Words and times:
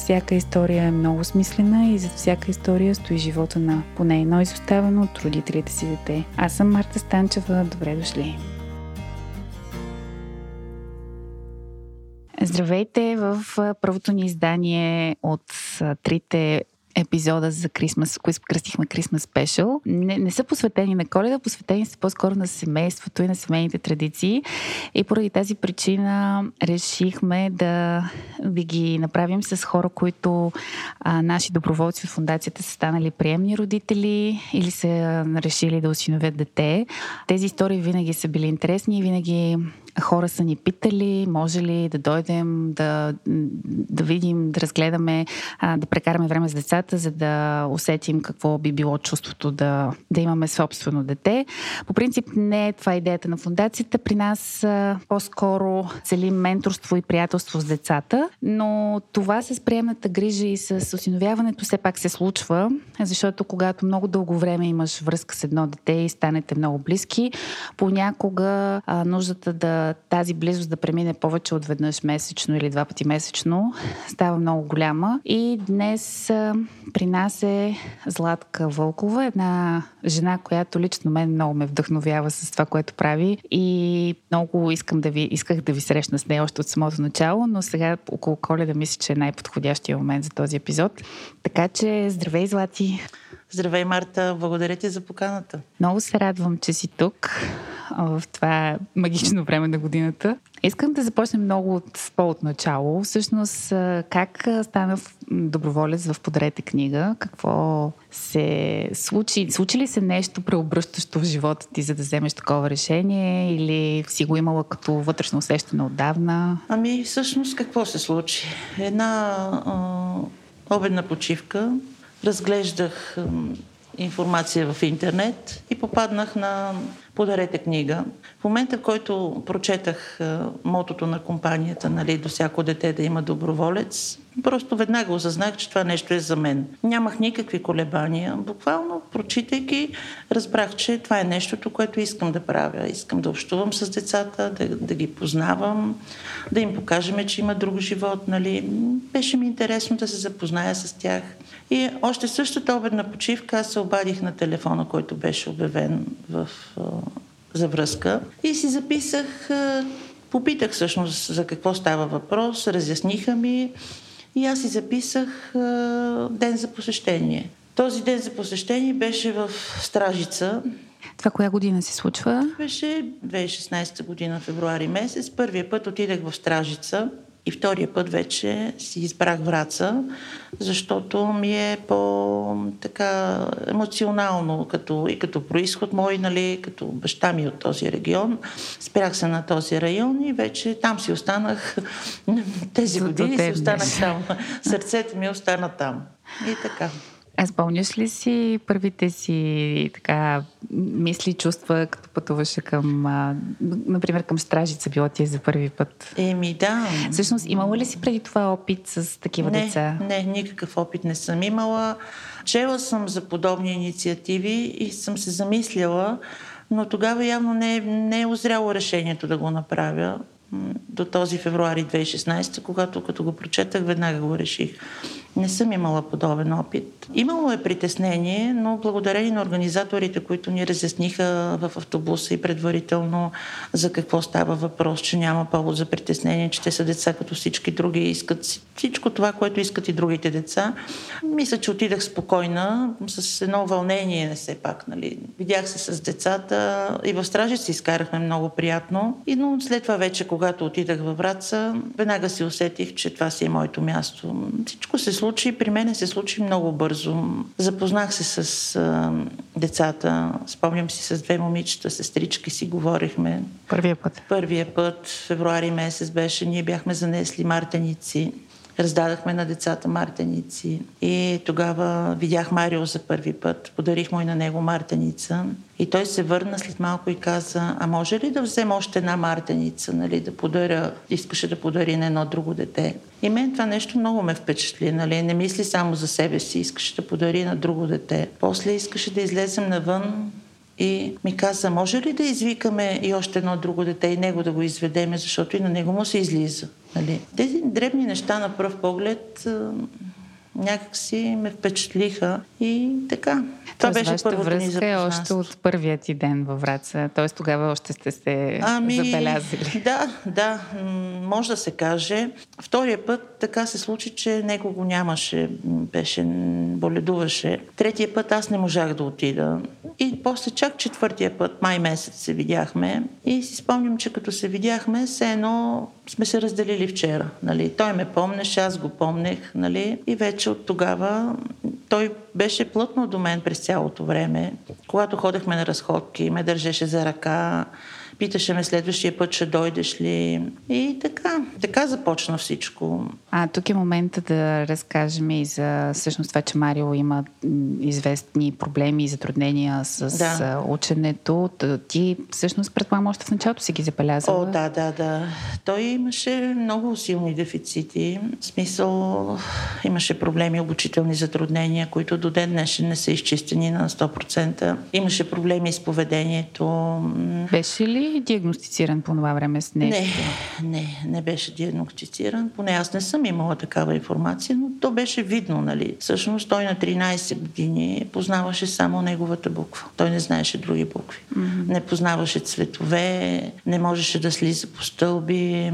всяка 0.00 0.34
история 0.34 0.84
е 0.84 0.90
много 0.90 1.24
смислена 1.24 1.86
и 1.86 1.98
зад 1.98 2.12
всяка 2.12 2.50
история 2.50 2.94
стои 2.94 3.18
живота 3.18 3.58
на 3.58 3.82
поне 3.96 4.20
едно 4.20 4.40
изоставено 4.40 5.02
от 5.02 5.18
родителите 5.18 5.72
си 5.72 5.86
дете. 5.86 6.24
Аз 6.36 6.52
съм 6.52 6.70
Марта 6.70 6.98
Станчева. 6.98 7.64
Добре 7.64 7.96
дошли! 7.96 8.38
Здравейте 12.42 13.16
в 13.16 13.44
първото 13.80 14.12
ни 14.12 14.26
издание 14.26 15.16
от 15.22 15.42
трите 16.02 16.64
епизода 16.94 17.50
за 17.50 17.68
Крисмас, 17.68 18.18
които 18.18 18.40
кръстихме 18.48 18.86
Крисмас 18.86 19.22
Спешъл, 19.22 19.80
не, 19.86 20.18
не 20.18 20.30
са 20.30 20.44
посветени 20.44 20.94
на 20.94 21.04
коледа, 21.04 21.38
посветени 21.38 21.86
са 21.86 21.98
по-скоро 21.98 22.34
на 22.34 22.46
семейството 22.46 23.22
и 23.22 23.28
на 23.28 23.34
семейните 23.34 23.78
традиции. 23.78 24.42
И 24.94 25.04
поради 25.04 25.30
тази 25.30 25.54
причина 25.54 26.44
решихме 26.62 27.50
да 27.50 28.04
ви 28.44 28.64
ги 28.64 28.98
направим 28.98 29.42
с 29.42 29.64
хора, 29.64 29.88
които 29.88 30.52
а, 31.00 31.22
наши 31.22 31.52
доброволци 31.52 32.06
от 32.06 32.10
фундацията 32.10 32.62
са 32.62 32.70
станали 32.70 33.10
приемни 33.10 33.58
родители 33.58 34.40
или 34.52 34.70
са 34.70 35.24
решили 35.36 35.80
да 35.80 35.88
осиновят 35.88 36.36
дете. 36.36 36.86
Тези 37.26 37.46
истории 37.46 37.80
винаги 37.80 38.12
са 38.12 38.28
били 38.28 38.46
интересни 38.46 38.98
и 38.98 39.02
винаги 39.02 39.56
хора 40.00 40.28
са 40.28 40.44
ни 40.44 40.56
питали, 40.56 41.26
може 41.28 41.62
ли 41.62 41.88
да 41.88 41.98
дойдем, 41.98 42.72
да, 42.72 43.14
да 43.26 44.04
видим, 44.04 44.52
да 44.52 44.60
разгледаме, 44.60 45.26
а, 45.58 45.76
да 45.76 45.86
прекараме 45.86 46.28
време 46.28 46.48
с 46.48 46.52
децата, 46.80 46.98
за 46.98 47.10
да 47.10 47.66
усетим 47.70 48.22
какво 48.22 48.58
би 48.58 48.72
било 48.72 48.98
чувството 48.98 49.50
да, 49.50 49.92
да 50.10 50.20
имаме 50.20 50.48
собствено 50.48 51.04
дете. 51.04 51.46
По 51.86 51.94
принцип 51.94 52.24
не 52.36 52.68
е 52.68 52.72
това 52.72 52.94
идеята 52.94 53.28
на 53.28 53.36
фундацията. 53.36 53.98
При 53.98 54.14
нас 54.14 54.66
по-скоро 55.08 55.84
целим 56.04 56.34
менторство 56.34 56.96
и 56.96 57.02
приятелство 57.02 57.60
с 57.60 57.64
децата, 57.64 58.28
но 58.42 59.00
това 59.12 59.42
с 59.42 59.60
приемната 59.60 60.08
грижа 60.08 60.46
и 60.46 60.56
с 60.56 60.94
осиновяването 60.94 61.64
все 61.64 61.78
пак 61.78 61.98
се 61.98 62.08
случва, 62.08 62.70
защото 63.00 63.44
когато 63.44 63.86
много 63.86 64.08
дълго 64.08 64.38
време 64.38 64.68
имаш 64.68 65.00
връзка 65.00 65.36
с 65.36 65.44
едно 65.44 65.66
дете 65.66 65.92
и 65.92 66.08
станете 66.08 66.54
много 66.58 66.78
близки, 66.78 67.32
понякога 67.76 68.80
а, 68.86 69.04
нуждата 69.04 69.52
да 69.52 69.94
тази 70.08 70.34
близост 70.34 70.70
да 70.70 70.76
премине 70.76 71.14
повече 71.14 71.54
от 71.54 71.64
веднъж 71.64 72.02
месечно 72.02 72.56
или 72.56 72.70
два 72.70 72.84
пъти 72.84 73.06
месечно 73.06 73.72
става 74.08 74.38
много 74.38 74.62
голяма. 74.62 75.20
И 75.24 75.60
днес 75.66 76.30
а, 76.30 76.54
при 76.92 77.06
нас 77.06 77.42
е 77.42 77.76
Златка 78.06 78.68
Вълкова, 78.68 79.24
една 79.24 79.82
жена, 80.04 80.38
която 80.38 80.80
лично 80.80 81.10
мен 81.10 81.30
много 81.30 81.54
ме 81.54 81.66
вдъхновява 81.66 82.30
с 82.30 82.50
това, 82.50 82.66
което 82.66 82.94
прави. 82.94 83.38
И 83.50 84.14
много 84.30 84.70
искам 84.70 85.00
да 85.00 85.10
ви, 85.10 85.28
исках 85.30 85.60
да 85.60 85.72
ви 85.72 85.80
срещна 85.80 86.18
с 86.18 86.26
нея 86.26 86.44
още 86.44 86.60
от 86.60 86.68
самото 86.68 87.02
начало, 87.02 87.46
но 87.46 87.62
сега 87.62 87.96
около 88.12 88.36
коледа 88.36 88.74
мисля, 88.74 89.00
че 89.00 89.12
е 89.12 89.16
най-подходящия 89.16 89.98
момент 89.98 90.24
за 90.24 90.30
този 90.30 90.56
епизод. 90.56 91.02
Така 91.42 91.68
че 91.68 92.10
здравей, 92.10 92.46
Злати! 92.46 93.00
Здравей, 93.52 93.84
Марта! 93.84 94.36
Благодаря 94.40 94.76
ти 94.76 94.88
за 94.88 95.00
поканата. 95.00 95.60
Много 95.80 96.00
се 96.00 96.20
радвам, 96.20 96.58
че 96.58 96.72
си 96.72 96.88
тук 96.88 97.30
в 97.98 98.22
това 98.32 98.78
магично 98.96 99.44
време 99.44 99.68
на 99.68 99.78
годината. 99.78 100.36
Искам 100.62 100.92
да 100.92 101.02
започнем 101.02 101.44
много 101.44 101.74
от 101.74 102.10
по-от 102.16 102.42
начало. 102.42 103.02
Всъщност, 103.02 103.68
как 104.10 104.48
стана 104.62 104.98
доброволец 105.30 106.12
в 106.12 106.20
Подарете 106.20 106.62
книга? 106.62 107.16
Какво 107.18 107.92
се 108.10 108.90
случи? 108.94 109.50
Случи 109.50 109.78
ли 109.78 109.86
се 109.86 110.00
нещо 110.00 110.40
преобръщащо 110.40 111.18
в 111.18 111.24
живота 111.24 111.66
ти, 111.72 111.82
за 111.82 111.94
да 111.94 112.02
вземеш 112.02 112.32
такова 112.32 112.70
решение? 112.70 113.54
Или 113.54 114.04
си 114.08 114.24
го 114.24 114.36
имала 114.36 114.64
като 114.64 114.92
вътрешно 114.92 115.38
усещане 115.38 115.82
отдавна? 115.82 116.58
Ами, 116.68 117.04
всъщност, 117.04 117.56
какво 117.56 117.84
се 117.84 117.98
случи? 117.98 118.46
Една 118.78 119.36
а, 119.66 120.76
обедна 120.76 121.02
почивка. 121.02 121.72
Разглеждах 122.22 123.16
информация 123.96 124.66
в 124.66 124.82
интернет 124.82 125.62
и 125.68 125.74
попаднах 125.74 126.34
на 126.34 126.74
Подарете 127.14 127.58
книга. 127.58 128.04
В 128.40 128.44
момента, 128.44 128.78
в 128.78 128.82
който 128.82 129.42
прочетах 129.46 130.20
мотото 130.64 131.06
на 131.06 131.18
компанията, 131.18 131.90
нали, 131.90 132.18
до 132.18 132.28
всяко 132.28 132.62
дете 132.62 132.92
да 132.92 133.02
има 133.02 133.22
доброволец, 133.22 134.18
просто 134.42 134.76
веднага 134.76 135.12
осъзнах, 135.12 135.56
че 135.56 135.68
това 135.68 135.84
нещо 135.84 136.14
е 136.14 136.20
за 136.20 136.36
мен. 136.36 136.66
Нямах 136.82 137.18
никакви 137.18 137.62
колебания. 137.62 138.36
Буквално, 138.36 139.02
прочитайки, 139.12 139.88
разбрах, 140.32 140.76
че 140.76 140.98
това 140.98 141.20
е 141.20 141.24
нещото, 141.24 141.70
което 141.70 142.00
искам 142.00 142.32
да 142.32 142.40
правя. 142.40 142.88
Искам 142.88 143.20
да 143.20 143.30
общувам 143.30 143.72
с 143.72 143.90
децата, 143.90 144.50
да, 144.50 144.68
да 144.68 144.94
ги 144.94 145.14
познавам, 145.14 146.00
да 146.52 146.60
им 146.60 146.74
покажем, 146.74 147.26
че 147.26 147.40
има 147.40 147.54
друг 147.54 147.78
живот. 147.78 148.28
Нали. 148.28 148.64
Беше 149.12 149.36
ми 149.36 149.46
интересно 149.46 149.96
да 149.96 150.08
се 150.08 150.16
запозная 150.16 150.74
с 150.74 150.92
тях. 150.92 151.22
И 151.70 151.88
още 152.02 152.28
същата 152.28 152.74
обедна 152.74 153.10
почивка 153.10 153.58
аз 153.58 153.72
се 153.72 153.80
обадих 153.80 154.22
на 154.22 154.32
телефона, 154.32 154.88
който 154.88 155.14
беше 155.14 155.50
обявен 155.50 156.06
в, 156.30 156.48
за 157.54 157.68
връзка 157.68 158.20
и 158.42 158.54
си 158.54 158.68
записах, 158.68 159.50
попитах 160.30 160.70
всъщност 160.70 161.34
за 161.34 161.46
какво 161.46 161.74
става 161.74 162.06
въпрос, 162.06 162.66
разясниха 162.66 163.36
ми 163.36 163.72
и 164.34 164.46
аз 164.46 164.60
си 164.60 164.68
записах 164.68 165.50
ден 166.30 166.56
за 166.56 166.68
посещение. 166.68 167.50
Този 167.74 168.02
ден 168.02 168.18
за 168.18 168.30
посещение 168.30 168.94
беше 168.94 169.32
в 169.32 169.50
Стражица. 169.82 170.62
Това 171.16 171.30
коя 171.30 171.50
година 171.50 171.82
се 171.82 171.94
случва? 171.94 172.50
Беше 172.58 173.04
2016 173.26 174.04
година, 174.04 174.40
февруари 174.40 174.88
месец. 174.88 175.30
Първия 175.30 175.70
път 175.70 175.86
отидах 175.86 176.20
в 176.20 176.36
Стражица 176.36 177.10
и 177.46 177.50
втория 177.50 177.92
път 177.92 178.08
вече 178.08 178.74
си 178.78 179.00
избрах 179.00 179.40
Враца, 179.40 180.04
защото 180.58 181.26
ми 181.26 181.56
е 181.72 181.78
по-така 181.88 183.40
емоционално, 183.66 184.68
като, 184.68 185.06
и 185.08 185.18
като 185.18 185.46
происход 185.46 185.92
мой, 185.92 186.18
нали, 186.18 186.60
като 186.62 186.86
баща 186.86 187.32
ми 187.32 187.46
от 187.46 187.58
този 187.58 187.92
регион. 187.92 188.38
Спрях 188.80 189.16
се 189.16 189.26
на 189.26 189.46
този 189.46 189.80
район 189.80 190.22
и 190.22 190.32
вече 190.32 190.78
там 190.82 191.00
си 191.00 191.12
останах 191.12 191.76
тези 192.74 193.00
години, 193.00 193.38
си 193.38 193.50
останах 193.50 194.00
там. 194.00 194.22
Сърцето 194.62 195.16
ми 195.16 195.28
остана 195.28 195.68
там. 195.68 196.02
И 196.48 196.54
така. 196.62 196.88
А 197.42 197.46
спомняш 197.46 197.98
ли 197.98 198.08
си 198.08 198.60
първите 198.66 199.10
си 199.10 199.90
така 199.94 200.42
мисли, 200.70 201.32
чувства, 201.32 201.86
като 201.86 202.08
пътуваше 202.08 202.60
към, 202.60 203.06
а, 203.06 203.34
например, 203.86 204.22
към 204.22 204.38
Стражица, 204.38 204.90
било 204.90 205.08
ти 205.08 205.22
е 205.22 205.26
за 205.26 205.38
първи 205.38 205.70
път? 205.70 206.14
Еми, 206.16 206.54
да. 206.54 206.88
Всъщност, 207.10 207.46
имала 207.48 207.76
ли 207.76 207.84
си 207.84 208.00
преди 208.00 208.20
това 208.20 208.52
опит 208.52 208.86
с 208.86 209.20
такива 209.20 209.50
не, 209.50 209.64
деца? 209.64 209.98
Не, 210.00 210.22
никакъв 210.22 210.76
опит 210.76 211.04
не 211.04 211.14
съм 211.14 211.42
имала. 211.42 211.96
Чела 212.44 212.78
съм 212.78 213.08
за 213.08 213.20
подобни 213.28 213.72
инициативи 213.72 214.76
и 214.78 214.90
съм 214.90 215.18
се 215.18 215.30
замисляла, 215.30 216.18
но 216.70 216.88
тогава 216.88 217.24
явно 217.24 217.54
не 217.54 217.76
е, 217.76 217.80
не 217.80 218.20
е 218.20 218.26
озряло 218.26 218.74
решението 218.74 219.26
да 219.26 219.38
го 219.38 219.50
направя 219.50 220.18
до 220.88 221.04
този 221.04 221.38
февруари 221.38 221.84
2016, 221.84 222.62
когато 222.62 223.04
като 223.04 223.24
го 223.24 223.32
прочетах, 223.32 223.82
веднага 223.82 224.20
го 224.20 224.38
реших. 224.38 224.78
Не 225.36 225.48
съм 225.48 225.72
имала 225.72 226.10
подобен 226.10 226.52
опит. 226.52 226.99
Имало 227.14 227.52
е 227.52 227.62
притеснение, 227.62 228.54
но 228.54 228.76
благодарение 228.76 229.30
на 229.30 229.42
организаторите, 229.42 230.20
които 230.20 230.50
ни 230.50 230.66
разясниха 230.66 231.58
в 231.60 231.72
автобуса 231.76 232.34
и 232.34 232.42
предварително 232.42 233.30
за 233.72 233.92
какво 233.92 234.22
става 234.22 234.54
въпрос, 234.54 235.00
че 235.00 235.16
няма 235.16 235.44
повод 235.44 235.76
за 235.76 235.86
притеснение, 235.86 236.50
че 236.50 236.62
те 236.62 236.70
са 236.70 236.84
деца 236.84 237.12
като 237.12 237.34
всички 237.34 237.70
други 237.70 238.00
искат 238.00 238.60
всичко 238.76 239.10
това, 239.10 239.32
което 239.32 239.60
искат 239.60 239.88
и 239.88 239.92
другите 239.92 240.30
деца. 240.30 240.74
Мисля, 241.24 241.58
че 241.58 241.70
отидах 241.70 242.04
спокойна, 242.04 242.94
с 243.06 243.42
едно 243.42 243.66
вълнение, 243.66 244.28
не 244.28 244.34
все 244.34 244.54
пак. 244.54 244.88
Нали. 244.88 245.18
Видях 245.38 245.68
се 245.68 245.78
с 245.78 246.00
децата 246.00 246.98
и 247.04 247.12
в 247.12 247.24
стражица 247.24 247.70
изкарахме 247.70 248.18
много 248.18 248.48
приятно. 248.48 249.22
И 249.26 249.36
но 249.36 249.60
след 249.60 249.82
това 249.82 249.96
вече, 249.96 250.28
когато 250.28 250.66
отидах 250.66 251.00
във 251.00 251.16
Враца, 251.16 251.74
веднага 251.98 252.28
си 252.28 252.44
усетих, 252.44 252.94
че 252.94 253.14
това 253.14 253.30
си 253.30 253.44
е 253.44 253.48
моето 253.48 253.80
място. 253.80 254.48
Всичко 254.66 254.98
се 254.98 255.12
случи, 255.12 255.52
при 255.52 255.70
мен 255.70 255.94
се 255.94 256.06
случи 256.06 256.42
много 256.42 256.72
бързо. 256.72 256.99
Запознах 257.58 258.14
се 258.14 258.24
с 258.24 258.76
а, 258.76 259.12
децата, 259.56 260.32
спомням 260.46 260.90
си 260.90 261.02
с 261.02 261.22
две 261.22 261.38
момичета, 261.38 261.90
сестрички 261.90 262.50
си 262.50 262.66
говорихме. 262.66 263.42
Първия 263.68 263.96
път? 263.96 264.22
Първия 264.28 264.74
път, 264.74 265.06
февруари 265.26 265.70
месец 265.70 266.10
беше, 266.10 266.46
ние 266.46 266.62
бяхме 266.62 266.94
занесли 266.94 267.44
мартеници 267.44 268.32
раздадахме 268.80 269.34
на 269.34 269.44
децата 269.44 269.88
мартеници. 269.88 270.82
И 271.02 271.40
тогава 271.44 272.16
видях 272.18 272.52
Марио 272.52 272.86
за 272.86 272.98
първи 272.98 273.32
път. 273.32 273.72
Подарих 273.76 274.12
му 274.12 274.20
и 274.20 274.24
на 274.24 274.34
него 274.34 274.60
мартеница. 274.60 275.44
И 275.78 275.90
той 275.90 276.06
се 276.06 276.22
върна 276.22 276.58
след 276.58 276.80
малко 276.80 277.10
и 277.10 277.14
каза, 277.14 277.76
а 277.78 277.86
може 277.86 278.20
ли 278.20 278.30
да 278.30 278.42
взема 278.42 278.76
още 278.76 278.98
една 278.98 279.16
мартеница, 279.16 279.92
нали, 279.92 280.20
да 280.20 280.36
подаря, 280.36 280.92
искаше 281.10 281.48
да 281.48 281.56
подари 281.56 281.96
на 281.96 282.06
едно 282.06 282.24
друго 282.24 282.54
дете. 282.54 282.96
И 283.22 283.28
мен 283.28 283.52
това 283.52 283.66
нещо 283.66 283.98
много 283.98 284.22
ме 284.22 284.34
впечатли, 284.34 284.92
нали, 284.92 285.22
не 285.22 285.34
мисли 285.34 285.64
само 285.64 285.94
за 285.94 286.08
себе 286.08 286.40
си, 286.40 286.58
искаше 286.58 286.96
да 286.96 287.06
подари 287.06 287.44
на 287.44 287.56
друго 287.56 287.86
дете. 287.86 288.28
После 288.40 288.72
искаше 288.72 289.14
да 289.14 289.20
излезем 289.20 289.68
навън 289.68 290.32
и 290.78 291.16
ми 291.24 291.36
каза, 291.36 291.70
може 291.70 292.02
ли 292.02 292.12
да 292.12 292.22
извикаме 292.22 293.00
и 293.02 293.14
още 293.14 293.38
едно 293.38 293.56
друго 293.56 293.84
дете 293.84 294.06
и 294.06 294.16
него 294.16 294.42
да 294.42 294.52
го 294.52 294.62
изведеме, 294.62 295.18
защото 295.18 295.56
и 295.56 295.60
на 295.60 295.68
него 295.68 295.92
му 295.92 296.04
се 296.04 296.18
излиза. 296.18 296.68
Нали? 296.96 297.20
Тези 297.36 297.62
дребни 297.64 298.04
неща 298.04 298.38
на 298.38 298.56
пръв 298.56 298.76
поглед 298.76 299.48
някак 300.54 300.96
си 300.96 301.36
ме 301.38 301.50
впечатлиха 301.50 302.40
и 302.60 302.92
така. 303.08 303.44
Това 303.78 303.92
Тоест, 303.92 304.10
беше 304.10 304.22
първото 304.22 304.44
връзка 304.44 304.84
ни 304.84 304.92
е 304.92 304.96
още 304.96 305.34
от 305.34 305.58
първият 305.62 306.00
ти 306.00 306.14
ден 306.14 306.44
във 306.44 306.60
Враца, 306.60 307.10
т.е. 307.14 307.28
тогава 307.28 307.72
още 307.72 307.92
сте 307.92 308.10
се 308.10 308.60
ами, 308.62 308.96
забелязали. 308.96 309.82
Да, 309.84 310.14
да, 310.26 310.60
може 311.22 311.48
да 311.48 311.56
се 311.56 311.70
каже. 311.70 312.30
Втория 312.62 313.06
път 313.06 313.36
така 313.40 313.66
се 313.66 313.78
случи, 313.78 314.10
че 314.10 314.42
него 314.42 314.72
го 314.72 314.84
нямаше, 314.84 315.48
беше, 315.64 316.22
боледуваше. 316.76 317.58
Третия 317.76 318.14
път 318.14 318.32
аз 318.32 318.50
не 318.50 318.58
можах 318.58 318.94
да 318.94 319.04
отида. 319.04 319.58
И 319.98 320.22
после 320.22 320.50
чак 320.50 320.78
четвъртия 320.78 321.38
път, 321.38 321.62
май 321.62 321.78
месец 321.78 322.14
се 322.14 322.32
видяхме 322.32 323.02
и 323.24 323.42
си 323.42 323.56
спомням, 323.56 323.96
че 323.96 324.12
като 324.12 324.32
се 324.32 324.48
видяхме, 324.48 325.06
все 325.06 325.32
едно 325.32 325.88
сме 326.08 326.24
се 326.26 326.42
разделили 326.42 326.88
вчера. 326.88 327.26
Нали? 327.42 327.72
Той 327.76 327.92
ме 327.92 328.04
помнеше, 328.04 328.60
аз 328.60 328.78
го 328.78 328.88
помнех. 328.88 329.38
Нали? 329.54 329.98
И 330.06 330.16
вече 330.16 330.39
от 330.48 330.66
тогава 330.66 331.36
той 331.88 332.14
беше 332.34 332.72
плътно 332.72 333.06
до 333.06 333.18
мен 333.18 333.40
през 333.40 333.58
цялото 333.58 334.04
време. 334.04 334.54
Когато 334.88 335.16
ходехме 335.16 335.56
на 335.56 335.66
разходки, 335.66 336.30
ме 336.30 336.42
държеше 336.42 336.86
за 336.86 337.04
ръка, 337.04 337.64
Питаше 338.20 338.54
ме 338.54 338.64
следващия 338.64 339.16
път, 339.16 339.32
ще 339.32 339.46
дойдеш 339.46 340.00
ли. 340.00 340.42
И 340.68 340.98
така, 341.00 341.44
така 341.60 341.86
започна 341.86 342.38
всичко. 342.38 343.04
А 343.30 343.46
тук 343.46 343.68
е 343.70 343.74
момента 343.74 344.20
да 344.20 344.66
разкажем 344.66 345.30
и 345.30 345.44
за 345.44 345.92
всъщност 345.94 346.30
това, 346.30 346.42
че 346.42 346.58
Марио 346.58 346.94
има 346.94 347.24
известни 347.80 348.52
проблеми 348.52 349.04
и 349.04 349.08
затруднения 349.08 349.84
с 349.84 350.18
да. 350.18 350.62
ученето. 350.68 351.50
Ти 351.88 352.16
всъщност 352.30 352.74
предполагам 352.74 353.06
още 353.06 353.24
в 353.24 353.30
началото 353.30 353.62
си 353.62 353.72
ги 353.72 353.82
забелязала. 353.82 354.42
О, 354.42 354.46
да, 354.46 354.68
да, 354.68 354.92
да. 354.92 355.26
Той 355.64 355.82
имаше 355.82 356.54
много 356.56 356.96
силни 356.96 357.34
дефицити. 357.34 358.20
В 358.40 358.44
смисъл 358.44 359.38
имаше 359.84 360.18
проблеми, 360.18 360.60
обучителни 360.60 361.14
затруднения, 361.14 361.88
които 361.90 362.18
до 362.18 362.30
ден 362.30 362.50
днешен 362.50 362.88
не 362.88 362.96
са 362.96 363.12
изчистени 363.12 363.70
на 363.70 363.88
100%. 363.88 364.76
Имаше 364.92 365.30
проблеми 365.30 365.72
с 365.72 365.80
поведението. 365.80 366.66
Беше 367.50 367.88
ли 367.88 368.09
диагностициран 368.18 369.02
по 369.02 369.12
това 369.12 369.34
време 369.34 369.60
с 369.60 369.74
нещо? 369.74 370.02
Не, 370.62 370.68
не, 370.68 371.02
не 371.06 371.22
беше 371.22 371.54
диагностициран. 371.54 372.50
Поне 372.56 372.70
аз 372.70 372.92
не 372.92 373.00
съм 373.00 373.24
имала 373.24 373.56
такава 373.56 373.94
информация, 373.94 374.56
но 374.56 374.68
то 374.80 374.90
беше 374.90 375.22
видно, 375.22 375.60
нали. 375.60 375.96
Всъщност 376.00 376.48
той 376.48 376.64
на 376.64 376.74
13 376.74 377.34
години 377.34 378.06
познаваше 378.12 378.66
само 378.66 379.02
неговата 379.02 379.50
буква. 379.50 379.88
Той 379.96 380.10
не 380.10 380.20
знаеше 380.20 380.58
други 380.58 380.84
букви. 380.84 381.18
Mm-hmm. 381.36 381.68
Не 381.68 381.80
познаваше 381.80 382.38
цветове, 382.40 383.42
не 383.66 383.78
можеше 383.78 384.20
да 384.20 384.32
слиза 384.32 384.66
по 384.66 384.84
стълби. 384.84 385.72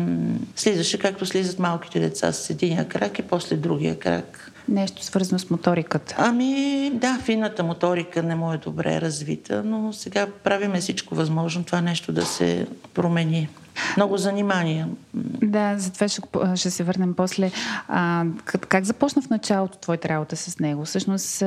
Слизаше 0.56 0.98
както 0.98 1.26
слизат 1.26 1.58
малките 1.58 2.00
деца 2.00 2.32
с 2.32 2.50
единия 2.50 2.88
крак 2.88 3.18
и 3.18 3.22
после 3.22 3.56
другия 3.56 3.98
крак. 3.98 4.52
Нещо 4.68 5.04
свързано 5.04 5.38
с 5.38 5.50
моториката. 5.50 6.14
Ами 6.18 6.90
да, 6.94 7.18
фината 7.24 7.62
моторика 7.62 8.22
не 8.22 8.34
му 8.34 8.52
е 8.52 8.58
добре 8.58 9.00
развита, 9.00 9.62
но 9.64 9.92
сега 9.92 10.26
правиме 10.44 10.80
всичко 10.80 11.14
възможно 11.14 11.64
това 11.64 11.80
нещо 11.80 12.12
да 12.12 12.26
се 12.26 12.66
промени. 12.94 13.48
Много 13.96 14.16
занимания. 14.16 14.88
Да, 15.42 15.74
за 15.78 15.92
това 15.92 16.08
ще, 16.08 16.22
ще 16.54 16.70
се 16.70 16.82
върнем 16.82 17.14
после. 17.14 17.50
А, 17.88 18.24
как, 18.44 18.66
как 18.66 18.84
започна 18.84 19.22
в 19.22 19.30
началото 19.30 19.78
твоята 19.78 20.08
работа 20.08 20.36
с 20.36 20.58
него? 20.58 20.84
Всъщност, 20.84 21.38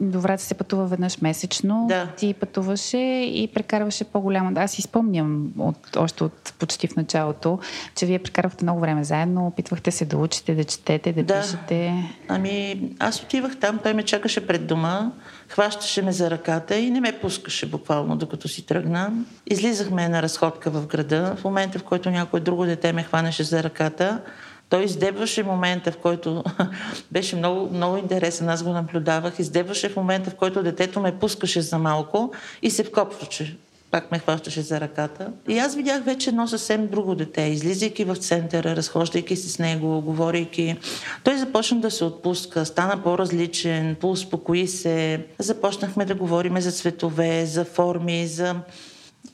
до 0.00 0.20
Враца 0.20 0.46
се 0.46 0.54
пътува 0.54 0.86
веднъж 0.86 1.20
месечно. 1.20 1.86
Да. 1.88 2.06
Ти 2.16 2.34
пътуваше 2.34 2.98
и 3.34 3.48
прекарваше 3.54 4.04
по-голяма... 4.04 4.52
Аз 4.56 4.70
си 4.70 4.82
спомням 4.82 5.52
от, 5.58 5.96
още 5.96 6.24
от 6.24 6.54
почти 6.58 6.88
в 6.88 6.96
началото, 6.96 7.58
че 7.94 8.06
вие 8.06 8.18
прекарвахте 8.18 8.64
много 8.64 8.80
време 8.80 9.04
заедно, 9.04 9.46
опитвахте 9.46 9.90
се 9.90 10.04
да 10.04 10.16
учите, 10.16 10.54
да 10.54 10.64
четете, 10.64 11.12
да, 11.12 11.22
да. 11.22 11.40
пишете. 11.40 11.92
Ами, 12.28 12.82
аз 12.98 13.22
отивах 13.22 13.56
там, 13.56 13.78
той 13.82 13.94
ме 13.94 14.02
чакаше 14.02 14.46
пред 14.46 14.66
дома 14.66 15.12
Хващаше 15.48 16.02
ме 16.02 16.12
за 16.12 16.30
ръката 16.30 16.76
и 16.76 16.90
не 16.90 17.00
ме 17.00 17.18
пускаше 17.20 17.66
буквално, 17.66 18.16
докато 18.16 18.48
си 18.48 18.66
тръгна. 18.66 19.12
Излизахме 19.46 20.08
на 20.08 20.22
разходка 20.22 20.70
в 20.70 20.86
града. 20.86 21.36
В 21.40 21.44
момента, 21.44 21.78
в 21.78 21.84
който 21.84 22.10
някой 22.10 22.40
друго 22.40 22.64
дете 22.64 22.92
ме 22.92 23.02
хванеше 23.02 23.42
за 23.42 23.62
ръката, 23.62 24.20
той 24.68 24.84
издебваше 24.84 25.42
момента, 25.42 25.92
в 25.92 25.96
който 25.96 26.44
беше 27.10 27.36
много, 27.36 27.70
много 27.72 27.96
интересен, 27.96 28.48
аз 28.48 28.62
го 28.62 28.70
наблюдавах, 28.70 29.38
издебваше 29.38 29.88
в 29.88 29.96
момента, 29.96 30.30
в 30.30 30.34
който 30.34 30.62
детето 30.62 31.00
ме 31.00 31.18
пускаше 31.18 31.60
за 31.60 31.78
малко 31.78 32.32
и 32.62 32.70
се 32.70 32.84
вкопваше 32.84 33.56
пак 33.90 34.12
ме 34.12 34.18
хващаше 34.18 34.62
за 34.62 34.80
ръката. 34.80 35.32
И 35.48 35.58
аз 35.58 35.74
видях 35.74 36.04
вече 36.04 36.30
едно 36.30 36.48
съвсем 36.48 36.86
друго 36.86 37.14
дете, 37.14 37.42
излизайки 37.42 38.04
в 38.04 38.16
центъра, 38.16 38.76
разхождайки 38.76 39.36
се 39.36 39.48
с 39.48 39.58
него, 39.58 40.00
говорейки. 40.00 40.76
Той 41.24 41.36
започна 41.36 41.80
да 41.80 41.90
се 41.90 42.04
отпуска, 42.04 42.66
стана 42.66 43.02
по-различен, 43.02 43.96
поуспокои 44.00 44.68
се. 44.68 45.26
Започнахме 45.38 46.04
да 46.04 46.14
говорим 46.14 46.60
за 46.60 46.72
цветове, 46.72 47.46
за 47.46 47.64
форми, 47.64 48.26
за 48.26 48.54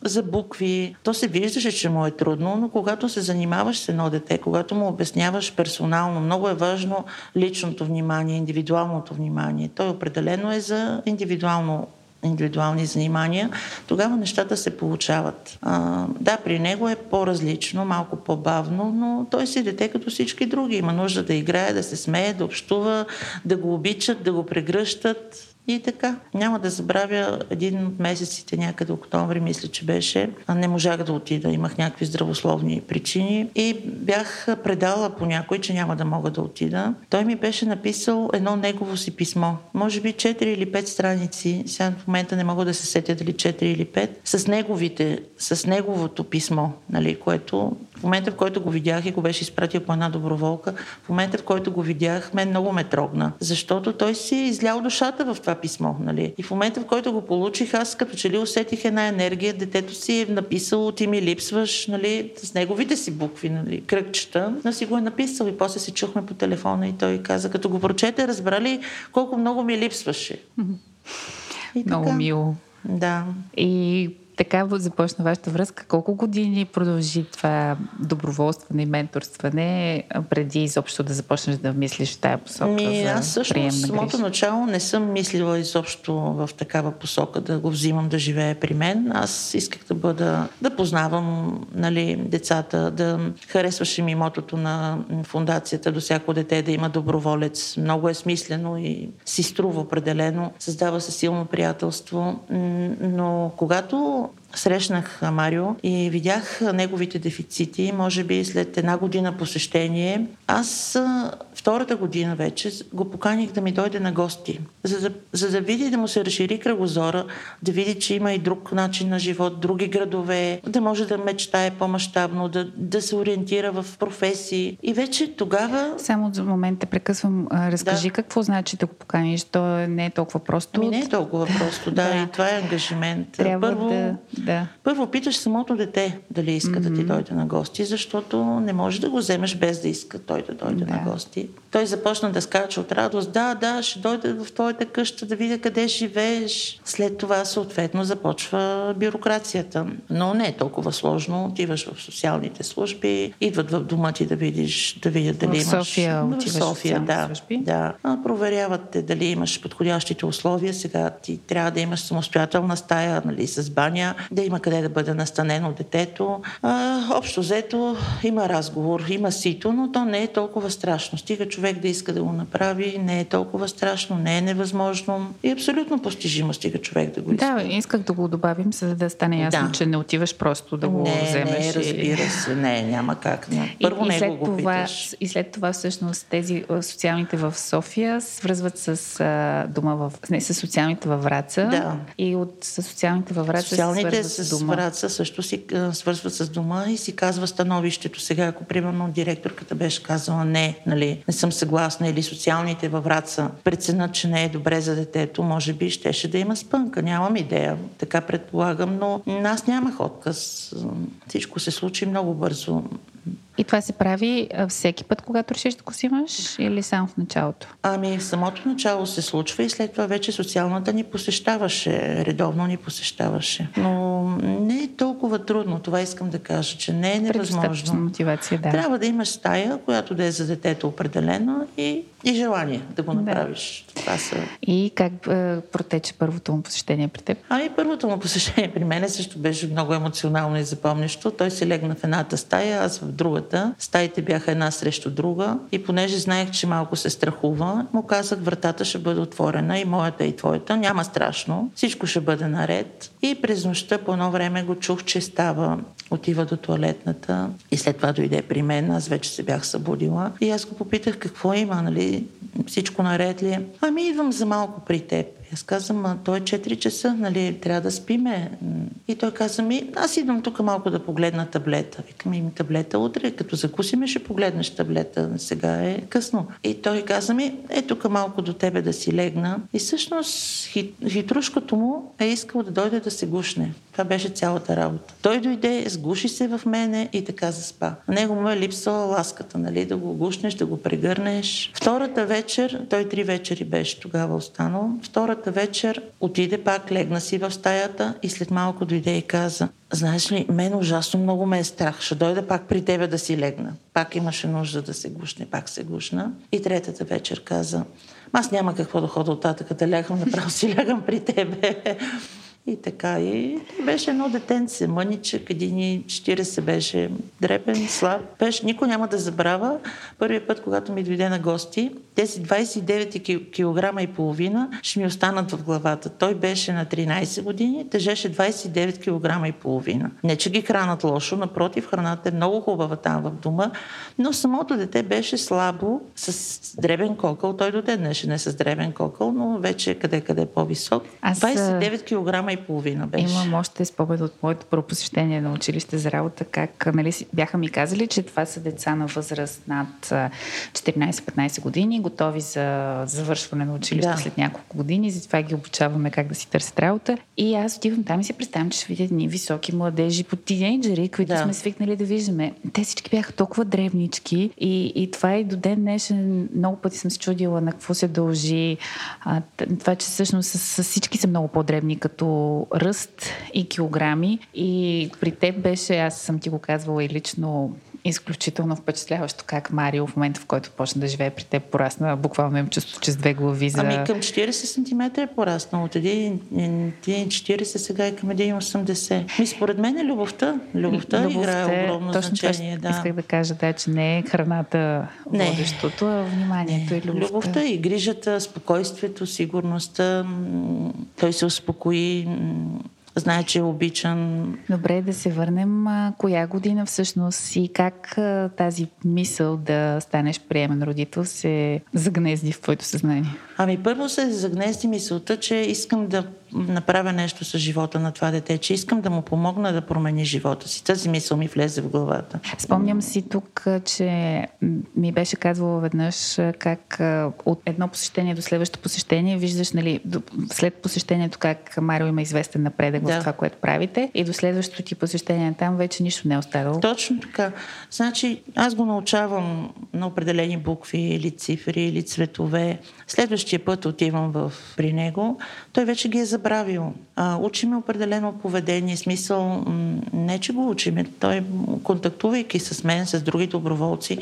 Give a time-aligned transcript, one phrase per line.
[0.05, 0.97] за букви.
[1.03, 4.75] То се виждаше, че му е трудно, но когато се занимаваш с едно дете, когато
[4.75, 7.05] му обясняваш персонално, много е важно
[7.37, 9.71] личното внимание, индивидуалното внимание.
[9.75, 11.87] Той определено е за индивидуално
[12.25, 13.51] индивидуални занимания,
[13.87, 15.59] тогава нещата се получават.
[15.63, 20.77] А, да, при него е по-различно, малко по-бавно, но той си дете като всички други.
[20.77, 23.05] Има нужда да играе, да се смее, да общува,
[23.45, 25.52] да го обичат, да го прегръщат.
[25.69, 26.17] И така.
[26.35, 30.31] Няма да забравя един от месеците, някъде октомври, мисля, че беше.
[30.55, 33.49] Не можах да отида, имах някакви здравословни причини.
[33.55, 36.95] И бях предала по някой, че няма да мога да отида.
[37.11, 39.53] Той ми беше написал едно негово си писмо.
[39.75, 41.63] Може би 4 или 5 страници.
[41.67, 44.11] Сега в момента не мога да се сетя дали 4 или 5.
[44.25, 49.23] С неговите, с неговото писмо, нали, което в момента, в който го видях и го
[49.23, 53.33] беше изпратил по една доброволка, в момента, в който го видях, мен много ме трогна.
[53.41, 55.95] Защото той си е излял душата в това писмо.
[56.01, 56.35] Нали?
[56.39, 59.95] И в момента, в който го получих, аз като че ли усетих една енергия, детето
[59.95, 64.87] си е написало, ти ми липсваш, нали, с неговите си букви, нали, кръгчета, но си
[64.87, 68.29] го е написал и после се чухме по телефона и той каза, като го прочете,
[68.29, 68.81] разбрали
[69.13, 70.43] колко много ми липсваше.
[71.75, 72.17] И много така.
[72.17, 72.55] мило.
[72.85, 73.25] Да.
[73.57, 74.11] И
[74.45, 75.85] така започна вашата връзка.
[75.89, 82.39] Колко години продължи това доброволстване и менторстване преди изобщо да започнеш да мислиш в тая
[82.39, 82.71] посока?
[82.71, 87.71] Ми, аз също в самото начало не съм мислила изобщо в такава посока да го
[87.71, 89.13] взимам да живее при мен.
[89.15, 96.01] Аз исках да бъда, да познавам нали, децата, да харесваше ми мотото на фундацията до
[96.01, 97.77] всяко дете да има доброволец.
[97.77, 100.53] Много е смислено и си струва определено.
[100.59, 102.41] Създава се силно приятелство.
[103.01, 110.27] Но когато out срещнах Марио и видях неговите дефицити, може би след една година посещение.
[110.47, 110.99] Аз
[111.55, 115.91] втората година вече го поканих да ми дойде на гости, за да, за да види
[115.91, 117.25] да му се разшири кръгозора,
[117.63, 121.71] да види, че има и друг начин на живот, други градове, да може да мечтае
[121.71, 124.79] по-масштабно, да, да се ориентира в професии.
[124.83, 125.95] И вече тогава...
[125.99, 127.49] Само за момент те прекъсвам.
[127.53, 128.15] Разкажи да.
[128.15, 129.45] какво значи да го поканиш.
[129.45, 130.81] То не е толкова просто.
[130.81, 132.09] Ми не е толкова просто, да.
[132.09, 132.23] да.
[132.23, 133.33] И това е ангажимент.
[133.33, 134.67] Трябва първо, да, да.
[134.85, 136.81] първо питаш самото дете дали иска mm-hmm.
[136.81, 140.43] да ти дойде на гости, защото не можеш да го вземеш без да иска той
[140.43, 140.93] да дойде да.
[140.95, 141.49] на гости.
[141.71, 143.33] Той започна да скача от радост.
[143.33, 146.81] Да, да, ще дойде в твоята къща да видя къде живееш.
[146.85, 149.87] След това съответно започва бюрокрацията.
[150.11, 151.45] Но не е толкова сложно.
[151.45, 155.89] Отиваш в социалните служби, идват в дома ти да видиш, да видят дали в имаш...
[155.89, 157.27] София, в София, да.
[157.27, 157.57] Служби.
[157.57, 157.93] да.
[158.03, 160.75] А, проверяват те дали имаш подходящите условия.
[160.75, 165.15] Сега ти трябва да имаш самостоятелна стая, нали, с баня, да има къде да бъде
[165.15, 166.41] настанено детето.
[166.63, 171.19] А, общо взето има разговор, има сито, но то не е толкова страшно.
[171.19, 175.51] Стига човек да иска да го направи, не е толкова страшно, не е невъзможно и
[175.51, 177.55] абсолютно постижимо стига човек да го иска.
[177.55, 179.73] Да, исках да го добавим, за да стане ясно, да.
[179.73, 181.67] че не отиваш просто да го не, вземеш.
[181.67, 183.49] Не, разбира се, не, няма как.
[183.83, 185.17] Първо и, и след го това, питаш.
[185.21, 190.13] И след това всъщност тези социалните в София свързват с а, дома в...
[190.31, 191.69] Не, с социалните във Враца.
[191.71, 191.97] Да.
[192.19, 194.75] И от с социалните във Враца Социалните с, с дома.
[194.75, 198.21] Враца също си свързват с дома и си казва становището.
[198.21, 203.51] Сега, ако примерно директорката беше казала не, нали, не съм съгласна или социалните във Враца
[203.65, 207.03] преценят, че не е добре за детето, може би щеше да има спънка.
[207.03, 207.79] Нямам идея.
[207.99, 210.73] Така предполагам, но аз нямах отказ.
[211.29, 212.83] Всичко се случи много бързо.
[213.59, 217.67] И това се прави всеки път, когато решиш да го взимаш или само в началото?
[217.83, 222.77] Ами в самото начало се случва и след това вече социалната ни посещаваше, редовно ни
[222.77, 223.69] посещаваше.
[223.77, 227.95] Но не е толкова трудно, това искам да кажа, че не е невъзможно.
[228.01, 228.71] мотивация, да.
[228.71, 233.13] Трябва да имаш стая, която да е за детето определена и, и желание да го
[233.13, 233.85] направиш.
[233.89, 234.01] Да.
[234.01, 234.37] Това са...
[234.63, 237.39] И как е, протече първото му посещение при теб?
[237.49, 241.31] Ами първото му посещение при мен също беше много емоционално и запомнящо.
[241.31, 243.13] Той се легна в едната стая, аз в
[243.43, 243.75] другата.
[243.79, 248.85] Стаите бяха една срещу друга и понеже знаех, че малко се страхува, му казах, вратата
[248.85, 250.77] ще бъде отворена и моята и твоята.
[250.77, 251.71] Няма страшно.
[251.75, 253.11] Всичко ще бъде наред.
[253.23, 255.79] И през нощта по едно време го чух, че става
[256.11, 260.51] отива до туалетната и след това дойде при мен, аз вече се бях събудила и
[260.51, 262.27] аз го попитах какво има, нали,
[262.67, 263.63] всичко наред ли е.
[263.81, 265.27] Ами идвам за малко при теб.
[265.53, 268.51] Аз казвам, а той е 4 часа, нали, трябва да спиме.
[269.09, 272.03] И той каза ми, аз идвам тук малко да погледна таблета.
[272.07, 276.47] Викам, ми таблета утре, като закусиме ще погледнеш таблета, сега е късно.
[276.65, 279.59] И той каза ми, е тук малко до тебе да си легна.
[279.73, 283.73] И всъщност хит, хитрушкото му е искал да дойде да се гушне.
[283.93, 285.15] Това беше цялата работа.
[285.23, 287.93] Той дойде, сгуши се в мене и така заспа.
[288.09, 291.73] На него му е липсвала ласката, нали, да го гушнеш, да го прегърнеш.
[291.75, 297.51] Втората вечер, той три вечери беше тогава останал, втората вечер отиде пак, легна си в
[297.51, 302.01] стаята и след малко дойде и каза, знаеш ли, мен ужасно много ме е страх.
[302.01, 303.73] Ще дойда пак при тебе да си легна.
[303.95, 306.33] Пак имаше нужда да се гушне, пак се гушна.
[306.53, 307.85] И третата вечер каза,
[308.33, 311.99] аз няма какво да хода от татъка да лягам, направо си лягам при тебе.
[312.67, 313.21] И така.
[313.21, 318.21] И беше едно детенце, мъничък, един 40 беше дребен, слаб.
[318.39, 319.79] Беше, никой няма да забравя.
[320.19, 325.51] Първият път, когато ми дойде на гости, тези 29 кг и половина ще ми останат
[325.51, 326.09] в главата.
[326.09, 330.11] Той беше на 13 години, тежеше 29 кг и половина.
[330.25, 333.71] Не, че ги хранат лошо, напротив, храната е много хубава там в дома,
[334.19, 337.57] но самото дете беше слабо, с дребен кокъл.
[337.57, 341.05] Той до ден днешен не с дребен кокъл, но вече къде-къде е по-висок.
[341.23, 341.41] Аз...
[341.41, 343.35] 29 кг и половина беше.
[343.35, 347.69] Имам още спомен от моето първо посещение на училище за работа, как нали, бяха ми
[347.69, 350.13] казали, че това са деца на възраст над
[350.73, 354.17] 14-15 години, готови за завършване на училище да.
[354.17, 357.19] след няколко години, затова ги обучаваме как да си търсят работа.
[357.37, 361.09] И аз отивам там и си представям, че ще видя едни високи младежи по тинейджери,
[361.09, 361.43] които да.
[361.43, 362.55] сме свикнали да виждаме.
[362.73, 367.11] Те всички бяха толкова древнички и, и това и до ден днешен много пъти съм
[367.11, 368.77] се чудила на какво се дължи.
[369.25, 369.43] А,
[369.81, 374.39] това, че всъщност с, с всички са много по-древни като ръст и килограми.
[374.55, 380.07] И при теб беше, аз съм ти го казвала и лично, изключително впечатляващо как Марио
[380.07, 383.17] в момента, в който почна да живее при теб, порасна буквално им чувство, че с
[383.17, 383.81] две глави за...
[383.81, 385.85] Ами към 40 см е пораснал.
[385.85, 389.39] От 1,40 сега е към 1,80.
[389.41, 390.61] Ми според мен е любовта.
[390.75, 392.79] Любовта, любовта играе огромно точно значение.
[392.79, 392.91] Да.
[392.91, 395.45] Исках да кажа, да, че не е храната не.
[395.45, 396.99] водещото, а вниманието не.
[396.99, 397.27] и любовта.
[397.29, 400.27] Любовта и грижата, спокойствието, сигурността.
[401.21, 402.29] Той се успокои
[403.17, 404.53] знае, че е обичан.
[404.71, 405.87] Добре, да се върнем.
[406.19, 408.19] Коя година всъщност и как
[408.57, 413.31] тази мисъл да станеш приемен родител се загнезди в твоето съзнание?
[413.63, 418.59] Ами първо се загнезди мисълта, че искам да направя нещо с живота на това дете,
[418.59, 420.85] че искам да му помогна да промени живота си.
[420.85, 422.39] Тази мисъл ми влезе в главата.
[422.59, 424.47] Спомням си тук, че
[424.97, 427.01] ми беше казвала веднъж как
[427.45, 430.01] от едно посещение до следващото посещение виждаш, нали,
[430.53, 433.17] след посещението как Марио има известен напредък да.
[433.17, 436.81] в това, което правите и до следващото ти посещение там вече нищо не е оставало.
[436.81, 437.53] Точно така.
[437.91, 442.79] Значи аз го научавам на определени букви или цифри или цветове.
[443.13, 445.39] Следващия път отивам в, при него,
[445.73, 446.93] той вече ги е забравил.
[447.17, 449.65] А, учиме определено поведение, смисъл
[450.13, 451.45] не, че го учиме, той
[451.83, 454.19] контактувайки с мен, с други доброволци,